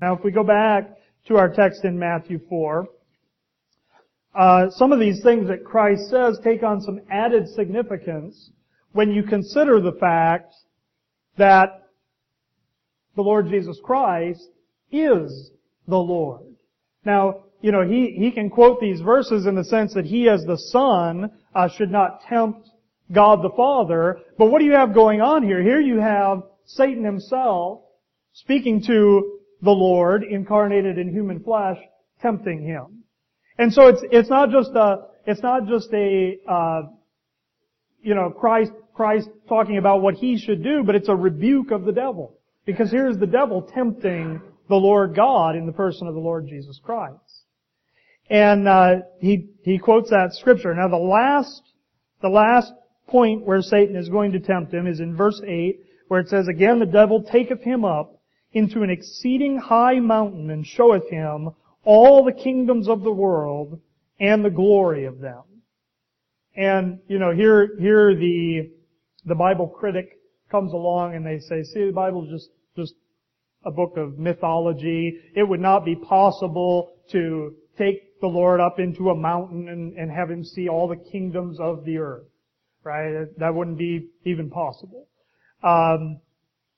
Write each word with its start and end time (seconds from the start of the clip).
Now, 0.00 0.14
if 0.14 0.22
we 0.22 0.30
go 0.30 0.44
back 0.44 0.90
to 1.26 1.36
our 1.36 1.48
text 1.48 1.84
in 1.84 1.98
Matthew 1.98 2.40
4, 2.48 2.86
uh, 4.34 4.70
some 4.70 4.92
of 4.92 5.00
these 5.00 5.22
things 5.22 5.48
that 5.48 5.64
Christ 5.64 6.08
says 6.10 6.38
take 6.44 6.62
on 6.62 6.80
some 6.80 7.00
added 7.10 7.48
significance 7.48 8.50
when 8.92 9.10
you 9.10 9.22
consider 9.22 9.80
the 9.80 9.96
fact 9.98 10.54
that 11.36 11.88
the 13.16 13.22
Lord 13.22 13.48
Jesus 13.48 13.80
Christ 13.82 14.48
is 14.92 15.50
the 15.88 15.96
Lord. 15.98 16.42
Now, 17.04 17.44
you 17.60 17.72
know, 17.72 17.82
he, 17.82 18.14
he 18.16 18.30
can 18.30 18.50
quote 18.50 18.80
these 18.80 19.00
verses 19.00 19.46
in 19.46 19.56
the 19.56 19.64
sense 19.64 19.94
that 19.94 20.04
he 20.04 20.28
as 20.28 20.44
the 20.44 20.56
Son 20.56 21.30
uh, 21.54 21.68
should 21.76 21.90
not 21.90 22.20
tempt 22.28 22.68
God 23.10 23.42
the 23.42 23.50
Father. 23.56 24.20
But 24.38 24.46
what 24.46 24.60
do 24.60 24.66
you 24.66 24.74
have 24.74 24.94
going 24.94 25.20
on 25.20 25.42
here? 25.42 25.62
Here 25.62 25.80
you 25.80 25.98
have 25.98 26.42
Satan 26.66 27.04
himself 27.04 27.80
speaking 28.34 28.82
to 28.84 29.37
the 29.62 29.70
Lord 29.70 30.22
incarnated 30.22 30.98
in 30.98 31.10
human 31.10 31.40
flesh, 31.40 31.78
tempting 32.20 32.62
him. 32.62 33.04
And 33.58 33.72
so 33.72 33.88
it's, 33.88 34.00
it's 34.10 34.30
not 34.30 34.50
just 34.50 34.70
a, 34.70 35.06
it's 35.26 35.42
not 35.42 35.66
just 35.66 35.92
a, 35.92 36.36
uh, 36.48 36.82
you 38.00 38.14
know, 38.14 38.30
Christ, 38.30 38.72
Christ 38.94 39.28
talking 39.48 39.78
about 39.78 40.00
what 40.00 40.14
he 40.14 40.38
should 40.38 40.62
do, 40.62 40.82
but 40.84 40.94
it's 40.94 41.08
a 41.08 41.16
rebuke 41.16 41.70
of 41.70 41.84
the 41.84 41.92
devil. 41.92 42.38
Because 42.64 42.90
here's 42.90 43.18
the 43.18 43.26
devil 43.26 43.62
tempting 43.74 44.40
the 44.68 44.76
Lord 44.76 45.16
God 45.16 45.56
in 45.56 45.66
the 45.66 45.72
person 45.72 46.06
of 46.06 46.14
the 46.14 46.20
Lord 46.20 46.46
Jesus 46.46 46.78
Christ. 46.82 47.16
And 48.30 48.68
uh, 48.68 48.96
he 49.20 49.48
he 49.62 49.78
quotes 49.78 50.10
that 50.10 50.34
scripture. 50.34 50.74
Now 50.74 50.88
the 50.88 50.96
last 50.96 51.62
the 52.20 52.28
last 52.28 52.70
point 53.06 53.46
where 53.46 53.62
Satan 53.62 53.96
is 53.96 54.10
going 54.10 54.32
to 54.32 54.40
tempt 54.40 54.72
him 54.72 54.86
is 54.86 55.00
in 55.00 55.16
verse 55.16 55.40
eight, 55.46 55.80
where 56.08 56.20
it 56.20 56.28
says, 56.28 56.46
"Again 56.46 56.78
the 56.78 56.84
devil 56.84 57.22
taketh 57.22 57.62
him 57.62 57.86
up 57.86 58.17
into 58.52 58.82
an 58.82 58.90
exceeding 58.90 59.58
high 59.58 60.00
mountain 60.00 60.50
and 60.50 60.66
showeth 60.66 61.08
him 61.10 61.50
all 61.84 62.24
the 62.24 62.32
kingdoms 62.32 62.88
of 62.88 63.02
the 63.02 63.12
world 63.12 63.80
and 64.18 64.44
the 64.44 64.50
glory 64.50 65.04
of 65.04 65.20
them." 65.20 65.42
And 66.56 67.00
you 67.08 67.18
know 67.18 67.32
here 67.32 67.76
here 67.78 68.14
the 68.14 68.70
the 69.24 69.34
Bible 69.34 69.68
critic 69.68 70.18
comes 70.50 70.72
along 70.72 71.14
and 71.14 71.24
they 71.24 71.38
say, 71.38 71.62
"See, 71.62 71.86
the 71.86 71.92
Bible 71.92 72.24
is 72.24 72.30
just 72.30 72.50
just 72.76 72.94
a 73.64 73.70
book 73.70 73.96
of 73.96 74.18
mythology. 74.18 75.20
It 75.34 75.42
would 75.42 75.60
not 75.60 75.84
be 75.84 75.96
possible 75.96 76.92
to 77.10 77.54
take 77.76 78.20
the 78.20 78.26
Lord 78.26 78.60
up 78.60 78.78
into 78.78 79.10
a 79.10 79.16
mountain 79.16 79.68
and, 79.68 79.96
and 79.96 80.10
have 80.10 80.30
him 80.30 80.44
see 80.44 80.68
all 80.68 80.88
the 80.88 80.96
kingdoms 80.96 81.58
of 81.60 81.84
the 81.84 81.98
earth. 81.98 82.26
Right? 82.84 83.26
That 83.38 83.54
wouldn't 83.54 83.78
be 83.78 84.08
even 84.24 84.50
possible. 84.50 85.06
Um, 85.62 86.20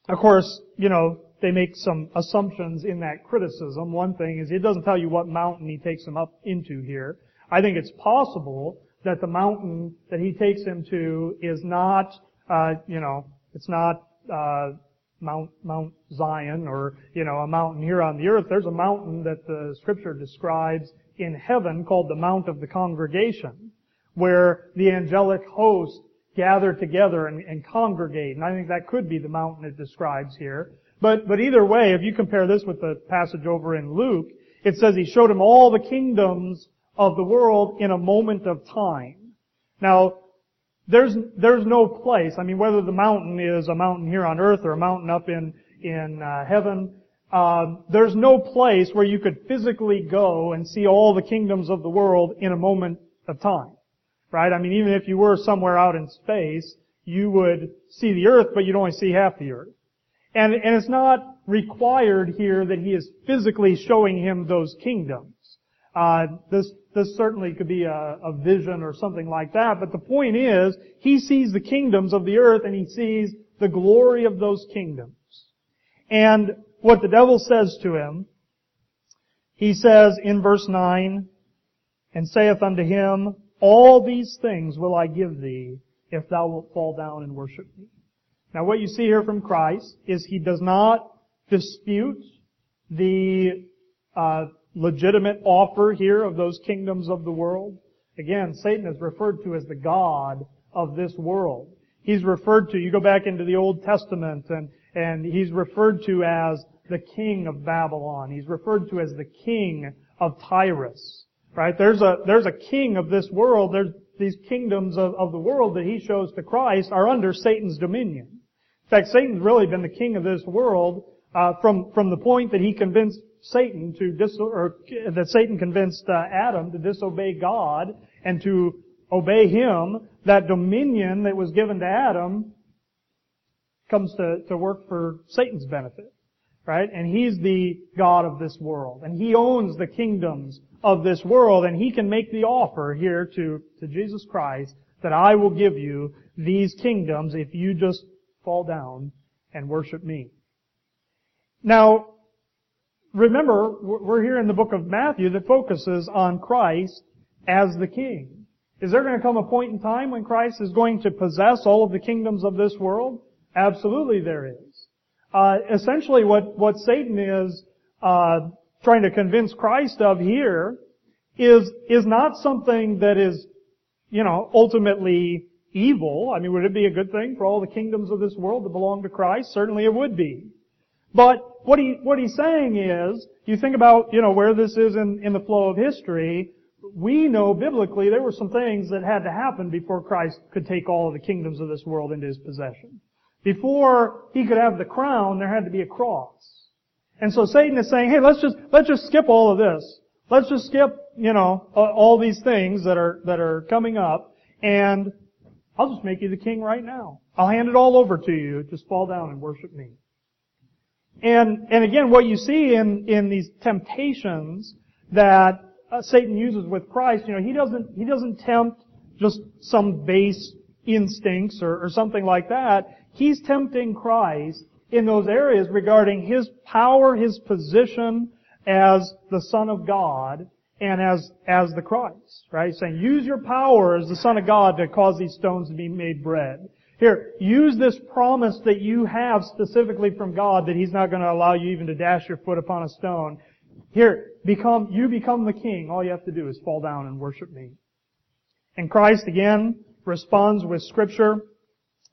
of 0.08 0.18
course, 0.18 0.60
you 0.76 0.88
know, 0.88 1.20
they 1.41 1.50
make 1.50 1.74
some 1.74 2.10
assumptions 2.14 2.84
in 2.84 3.00
that 3.00 3.24
criticism. 3.24 3.92
One 3.92 4.14
thing 4.14 4.41
is 4.42 4.50
it 4.50 4.62
doesn't 4.62 4.84
tell 4.84 4.98
you 4.98 5.08
what 5.08 5.28
mountain 5.28 5.69
he 5.69 5.78
takes 5.78 6.06
him 6.06 6.16
up 6.16 6.32
into 6.44 6.82
here. 6.82 7.19
I 7.50 7.60
think 7.60 7.77
it's 7.77 7.92
possible 7.98 8.78
that 9.05 9.20
the 9.20 9.27
mountain 9.27 9.94
that 10.10 10.20
he 10.20 10.32
takes 10.32 10.62
him 10.62 10.84
to 10.91 11.37
is 11.41 11.65
not, 11.65 12.12
uh, 12.48 12.75
you 12.87 13.00
know, 13.00 13.26
it's 13.54 13.69
not 13.69 14.03
uh, 14.32 14.72
Mount 15.20 15.50
Mount 15.62 15.92
Zion 16.12 16.66
or 16.66 16.97
you 17.15 17.25
know 17.25 17.37
a 17.38 17.47
mountain 17.47 17.82
here 17.82 18.03
on 18.03 18.16
the 18.16 18.28
earth. 18.28 18.47
There's 18.48 18.66
a 18.66 18.70
mountain 18.70 19.22
that 19.25 19.47
the 19.47 19.75
Scripture 19.81 20.15
describes 20.15 20.91
in 21.19 21.34
heaven 21.34 21.84
called 21.84 22.09
the 22.09 22.15
Mount 22.15 22.48
of 22.48 22.60
the 22.60 22.66
Congregation, 22.66 23.72
where 24.15 24.70
the 24.76 24.91
angelic 24.91 25.42
host 25.47 26.00
gather 26.36 26.72
together 26.72 27.26
and, 27.26 27.42
and 27.42 27.66
congregate. 27.66 28.36
And 28.36 28.44
I 28.44 28.53
think 28.53 28.69
that 28.69 28.86
could 28.86 29.09
be 29.09 29.19
the 29.19 29.28
mountain 29.28 29.65
it 29.65 29.76
describes 29.76 30.36
here. 30.38 30.72
But 31.00 31.27
but 31.27 31.41
either 31.41 31.65
way, 31.65 31.93
if 31.93 32.03
you 32.03 32.15
compare 32.15 32.47
this 32.47 32.65
with 32.65 32.81
the 32.81 33.00
passage 33.09 33.47
over 33.47 33.75
in 33.75 33.94
Luke, 33.94 34.28
it 34.65 34.77
says 34.77 34.94
he 34.94 35.05
showed 35.05 35.31
him 35.31 35.41
all 35.41 35.71
the 35.71 35.78
kingdoms 35.78 36.69
of 36.97 37.16
the 37.16 37.25
world 37.25 37.81
in 37.81 37.91
a 37.91 37.99
moment 37.99 38.47
of 38.47 38.66
time. 38.66 39.33
Now, 39.81 40.19
there's, 40.87 41.15
there's 41.37 41.65
no 41.65 41.87
place, 41.87 42.34
I 42.37 42.43
mean, 42.43 42.59
whether 42.59 42.83
the 42.83 42.93
mountain 42.93 43.39
is 43.39 43.69
a 43.69 43.75
mountain 43.75 44.09
here 44.09 44.27
on 44.27 44.41
earth 44.41 44.60
or 44.65 44.72
a 44.72 44.77
mountain 44.77 45.09
up 45.09 45.28
in, 45.28 45.55
in 45.83 46.21
uh, 46.21 46.44
heaven, 46.44 46.94
uh, 47.33 47.77
there's 47.91 48.16
no 48.16 48.39
place 48.39 48.91
where 48.93 49.05
you 49.05 49.21
could 49.21 49.39
physically 49.47 50.00
go 50.10 50.53
and 50.53 50.66
see 50.66 50.87
all 50.87 51.15
the 51.15 51.22
kingdoms 51.22 51.71
of 51.71 51.83
the 51.83 51.89
world 51.89 52.34
in 52.41 52.53
a 52.53 52.56
moment 52.56 52.99
of 53.28 53.41
time. 53.41 53.71
Right? 54.33 54.53
I 54.53 54.59
mean, 54.59 54.72
even 54.72 54.93
if 54.93 55.06
you 55.06 55.16
were 55.16 55.37
somewhere 55.37 55.78
out 55.78 55.94
in 55.94 56.09
space, 56.09 56.75
you 57.05 57.31
would 57.31 57.71
see 57.91 58.12
the 58.12 58.27
earth, 58.27 58.49
but 58.55 58.65
you'd 58.65 58.77
only 58.77 58.93
see 58.93 59.12
half 59.12 59.39
the 59.39 59.53
earth. 59.53 59.69
And, 60.34 60.54
and 60.54 60.76
it's 60.76 60.88
not 60.88 61.38
required 61.46 62.34
here 62.36 62.64
that 62.64 62.78
he 62.78 62.92
is 62.92 63.08
physically 63.26 63.76
showing 63.76 64.18
him 64.18 64.46
those 64.46 64.76
kingdoms. 64.82 65.34
Uh, 65.94 66.26
this 66.50 66.70
this 66.94 67.16
certainly 67.16 67.52
could 67.54 67.68
be 67.68 67.84
a, 67.84 68.18
a 68.22 68.32
vision 68.32 68.82
or 68.82 68.94
something 68.94 69.28
like 69.28 69.52
that. 69.52 69.78
But 69.78 69.92
the 69.92 69.98
point 69.98 70.36
is, 70.36 70.76
he 70.98 71.18
sees 71.18 71.52
the 71.52 71.60
kingdoms 71.60 72.12
of 72.12 72.24
the 72.24 72.38
earth 72.38 72.62
and 72.64 72.74
he 72.74 72.86
sees 72.86 73.32
the 73.60 73.68
glory 73.68 74.24
of 74.24 74.38
those 74.38 74.66
kingdoms. 74.72 75.14
And 76.10 76.56
what 76.80 77.02
the 77.02 77.08
devil 77.08 77.38
says 77.38 77.78
to 77.82 77.94
him, 77.94 78.26
he 79.54 79.74
says 79.74 80.18
in 80.22 80.42
verse 80.42 80.66
9, 80.68 81.28
and 82.12 82.28
saith 82.28 82.62
unto 82.62 82.82
him, 82.82 83.36
All 83.60 84.04
these 84.04 84.38
things 84.41 84.78
will 84.78 84.94
I 84.94 85.06
give 85.06 85.41
thee, 85.41 85.78
if 86.10 86.28
thou 86.28 86.48
wilt 86.48 86.70
fall 86.72 86.97
down 86.97 87.22
and 87.22 87.36
worship 87.36 87.66
me. 87.78 87.84
Now 88.53 88.65
what 88.65 88.81
you 88.81 88.88
see 88.88 89.05
here 89.05 89.22
from 89.22 89.41
Christ 89.41 89.97
is 90.06 90.25
he 90.25 90.38
does 90.38 90.61
not 90.61 91.12
dispute 91.49 92.22
the 92.91 93.66
uh, 94.16 94.47
legitimate 94.75 95.41
offer 95.44 95.93
here 95.93 96.22
of 96.22 96.37
those 96.37 96.59
kingdoms 96.66 97.09
of 97.09 97.25
the 97.25 97.31
world. 97.31 97.78
Again, 98.19 98.55
Satan 98.55 98.87
is 98.87 99.00
referred 99.00 99.43
to 99.44 99.55
as 99.55 99.65
the 99.66 99.75
God 99.75 100.44
of 100.72 100.97
this 100.97 101.12
world. 101.16 101.69
He's 102.03 102.25
referred 102.25 102.71
to, 102.71 102.78
you 102.78 102.91
go 102.91 103.00
back 103.00 103.27
into 103.27 103.44
the 103.44 103.56
Old 103.56 103.84
Testament 103.84 104.47
and, 104.49 104.69
and 104.94 105.25
he's 105.25 105.53
referred 105.53 106.03
to 106.06 106.25
as 106.25 106.65
the 106.89 106.99
king 106.99 107.47
of 107.47 107.65
Babylon. 107.65 108.31
He's 108.31 108.49
referred 108.49 108.91
to 108.91 109.00
as 109.00 109.12
the 109.15 109.31
king 109.44 109.94
of 110.19 110.41
Tyrus. 110.43 111.25
Right? 111.55 111.77
There's 111.77 112.00
a, 112.00 112.19
there's 112.27 112.47
a 112.47 112.53
king 112.53 112.97
of 112.97 113.10
this 113.10 113.28
world. 113.31 113.75
There's 113.75 113.93
these 114.19 114.37
kingdoms 114.49 114.97
of, 114.97 115.15
of 115.15 115.33
the 115.33 115.39
world 115.39 115.77
that 115.77 115.84
he 115.84 115.99
shows 115.99 116.33
to 116.34 116.43
Christ 116.43 116.91
are 116.93 117.09
under 117.09 117.33
Satan's 117.33 117.78
dominion. 117.78 118.40
In 118.91 118.99
fact, 118.99 119.09
Satan's 119.12 119.41
really 119.41 119.67
been 119.67 119.83
the 119.83 119.89
king 119.89 120.17
of 120.17 120.25
this 120.25 120.43
world 120.45 121.05
uh, 121.33 121.53
from 121.61 121.93
from 121.95 122.11
the 122.11 122.17
point 122.17 122.51
that 122.51 122.61
he 122.61 122.73
convinced 122.73 123.21
Satan 123.41 123.95
to 124.01 124.11
dis- 124.11 124.37
or 124.41 124.78
that 125.15 125.28
Satan 125.28 125.59
convinced 125.59 126.05
uh, 126.09 126.25
Adam 126.33 126.73
to 126.73 126.78
disobey 126.78 127.34
God 127.34 127.95
and 128.25 128.43
to 128.43 128.83
obey 129.12 129.47
him, 129.47 130.09
that 130.25 130.49
dominion 130.49 131.23
that 131.23 131.37
was 131.37 131.53
given 131.53 131.78
to 131.78 131.87
Adam 131.87 132.53
comes 133.89 134.12
to, 134.17 134.39
to 134.49 134.56
work 134.56 134.89
for 134.89 135.21
Satan's 135.28 135.67
benefit. 135.67 136.12
Right? 136.67 136.89
And 136.93 137.17
he's 137.17 137.39
the 137.39 137.81
God 137.97 138.25
of 138.25 138.41
this 138.41 138.59
world. 138.61 139.03
And 139.05 139.21
he 139.21 139.36
owns 139.36 139.77
the 139.77 139.86
kingdoms 139.86 140.60
of 140.83 141.04
this 141.04 141.25
world. 141.25 141.65
And 141.65 141.81
he 141.81 141.93
can 141.93 142.09
make 142.09 142.33
the 142.33 142.43
offer 142.43 142.95
here 142.95 143.25
to, 143.36 143.63
to 143.78 143.86
Jesus 143.86 144.27
Christ 144.28 144.75
that 145.03 145.13
I 145.13 145.36
will 145.36 145.51
give 145.51 145.78
you 145.78 146.15
these 146.36 146.75
kingdoms 146.75 147.34
if 147.34 147.54
you 147.54 147.75
just 147.75 148.04
fall 148.45 148.65
down 148.65 149.13
and 149.53 149.69
worship 149.69 150.03
me. 150.04 150.28
Now, 151.63 152.07
remember, 153.13 153.77
we're 153.83 154.22
here 154.22 154.39
in 154.39 154.47
the 154.47 154.54
book 154.54 154.72
of 154.72 154.87
Matthew 154.87 155.31
that 155.31 155.47
focuses 155.47 156.09
on 156.13 156.39
Christ 156.39 157.03
as 157.47 157.77
the 157.78 157.87
King. 157.87 158.47
Is 158.81 158.92
there 158.92 159.03
going 159.03 159.16
to 159.16 159.22
come 159.22 159.37
a 159.37 159.42
point 159.42 159.72
in 159.72 159.78
time 159.78 160.10
when 160.10 160.25
Christ 160.25 160.60
is 160.60 160.71
going 160.72 161.03
to 161.03 161.10
possess 161.10 161.63
all 161.66 161.84
of 161.84 161.92
the 161.92 161.98
kingdoms 161.98 162.45
of 162.45 162.57
this 162.57 162.75
world? 162.78 163.21
Absolutely 163.54 164.21
there 164.21 164.47
is. 164.47 164.86
Uh, 165.34 165.59
essentially 165.72 166.25
what, 166.25 166.59
what 166.59 166.77
Satan 166.78 167.19
is 167.19 167.63
uh, 168.03 168.41
trying 168.83 169.03
to 169.03 169.10
convince 169.10 169.53
Christ 169.53 170.01
of 170.01 170.19
here 170.19 170.78
is, 171.36 171.71
is 171.89 172.07
not 172.07 172.36
something 172.36 173.01
that 173.01 173.19
is, 173.19 173.47
you 174.09 174.25
know, 174.25 174.51
ultimately 174.54 175.47
evil. 175.72 176.33
I 176.34 176.41
mean, 176.41 176.53
would 176.53 176.65
it 176.65 176.75
be 176.75 176.87
a 176.87 176.91
good 176.91 177.11
thing 177.13 177.37
for 177.37 177.45
all 177.47 177.61
the 177.61 177.67
kingdoms 177.67 178.11
of 178.11 178.21
this 178.21 178.34
world 178.37 178.65
to 178.65 178.69
belong 178.69 179.03
to 179.03 179.09
Christ? 179.09 179.53
Certainly 179.53 179.84
it 179.84 179.95
would 179.95 180.17
be. 180.17 180.49
But 181.15 181.67
what 181.67 181.78
he, 181.78 181.99
what 182.03 182.19
he's 182.19 182.34
saying 182.34 182.77
is, 182.77 183.27
you 183.45 183.57
think 183.57 183.75
about, 183.75 184.13
you 184.13 184.22
know, 184.22 184.33
where 184.33 184.55
this 184.55 184.77
is 184.77 184.95
in, 184.95 185.21
in 185.25 185.33
the 185.33 185.41
flow 185.41 185.71
of 185.71 185.77
history, 185.77 186.51
we 186.95 187.28
know 187.28 187.55
biblically 187.55 188.09
there 188.09 188.22
were 188.22 188.33
some 188.33 188.51
things 188.51 188.91
that 188.91 189.03
had 189.03 189.25
to 189.25 189.31
happen 189.31 189.71
before 189.71 190.03
Christ 190.03 190.39
could 190.53 190.67
take 190.67 190.89
all 190.89 191.09
of 191.09 191.15
the 191.15 191.21
kingdoms 191.21 191.61
of 191.61 191.69
this 191.69 191.83
world 191.84 192.13
into 192.13 192.27
his 192.27 192.39
possession. 192.39 193.01
Before 193.43 194.25
he 194.33 194.47
could 194.47 194.59
have 194.59 194.78
the 194.78 194.84
crown, 194.84 195.39
there 195.39 195.53
had 195.53 195.65
to 195.65 195.71
be 195.71 195.83
a 195.83 195.87
cross. 195.87 196.69
And 197.21 197.33
so 197.33 197.45
Satan 197.45 197.77
is 197.78 197.91
saying, 197.91 198.11
hey, 198.11 198.21
let's 198.21 198.41
just, 198.41 198.57
let's 198.72 198.89
just 198.89 199.07
skip 199.07 199.28
all 199.28 199.53
of 199.53 199.59
this. 199.59 200.01
Let's 200.31 200.49
just 200.49 200.67
skip, 200.67 200.97
you 201.17 201.33
know, 201.33 201.67
all 201.75 202.19
these 202.19 202.41
things 202.43 202.84
that 202.84 202.97
are, 202.97 203.21
that 203.25 203.41
are 203.41 203.63
coming 203.69 203.99
up 203.99 204.34
and 204.63 205.13
I'll 205.80 205.94
just 205.94 206.04
make 206.04 206.21
you 206.21 206.28
the 206.28 206.36
king 206.36 206.60
right 206.60 206.84
now. 206.84 207.21
I'll 207.38 207.48
hand 207.48 207.71
it 207.71 207.74
all 207.74 207.97
over 207.97 208.18
to 208.18 208.32
you. 208.32 208.62
Just 208.68 208.86
fall 208.86 209.06
down 209.06 209.30
and 209.30 209.41
worship 209.41 209.72
me. 209.72 209.92
And, 211.22 211.68
and 211.71 211.84
again, 211.84 212.10
what 212.10 212.27
you 212.27 212.36
see 212.36 212.74
in, 212.74 213.09
in 213.09 213.30
these 213.30 213.48
temptations 213.62 214.74
that 215.10 215.54
uh, 215.91 216.03
Satan 216.03 216.36
uses 216.36 216.66
with 216.66 216.86
Christ, 216.91 217.24
you 217.27 217.32
know, 217.32 217.41
he 217.41 217.54
doesn't, 217.54 217.97
he 217.97 218.04
doesn't 218.04 218.41
tempt 218.41 218.82
just 219.18 219.41
some 219.60 220.04
base 220.04 220.53
instincts 220.84 221.60
or, 221.62 221.83
or 221.83 221.88
something 221.88 222.26
like 222.26 222.50
that. 222.50 222.98
He's 223.15 223.41
tempting 223.41 223.94
Christ 223.94 224.62
in 224.91 225.06
those 225.06 225.28
areas 225.28 225.66
regarding 225.71 226.26
his 226.26 226.50
power, 226.66 227.16
his 227.16 227.38
position 227.38 228.28
as 228.66 229.15
the 229.30 229.41
Son 229.41 229.71
of 229.71 229.86
God 229.86 230.47
and 230.80 231.00
as, 231.00 231.30
as 231.47 231.71
the 231.74 231.82
Christ, 231.82 232.47
right? 232.50 232.74
Saying, 232.74 232.97
use 232.97 233.24
your 233.24 233.42
power 233.42 233.97
as 233.97 234.09
the 234.09 234.16
Son 234.16 234.38
of 234.38 234.47
God 234.47 234.77
to 234.78 234.88
cause 234.88 235.18
these 235.18 235.34
stones 235.34 235.68
to 235.68 235.74
be 235.74 235.88
made 235.88 236.24
bread. 236.24 236.68
Here, 236.98 237.32
use 237.38 237.77
this 237.78 237.98
promise 238.12 238.59
that 238.65 238.80
you 238.80 239.04
have 239.06 239.42
specifically 239.44 240.10
from 240.16 240.34
God 240.34 240.66
that 240.66 240.77
He's 240.77 240.92
not 240.92 241.10
going 241.10 241.22
to 241.22 241.30
allow 241.30 241.54
you 241.54 241.71
even 241.71 241.86
to 241.86 241.94
dash 241.94 242.28
your 242.28 242.38
foot 242.38 242.59
upon 242.59 242.82
a 242.82 242.88
stone. 242.88 243.38
Here, 243.92 244.32
become, 244.44 244.88
you 244.91 245.09
become 245.09 245.44
the 245.44 245.53
king. 245.53 245.88
All 245.91 246.04
you 246.04 246.10
have 246.10 246.24
to 246.24 246.32
do 246.32 246.48
is 246.48 246.59
fall 246.65 246.80
down 246.80 247.06
and 247.06 247.18
worship 247.18 247.53
me. 247.53 247.71
And 248.76 248.91
Christ 248.91 249.26
again 249.26 249.83
responds 250.04 250.65
with 250.65 250.83
scripture. 250.83 251.42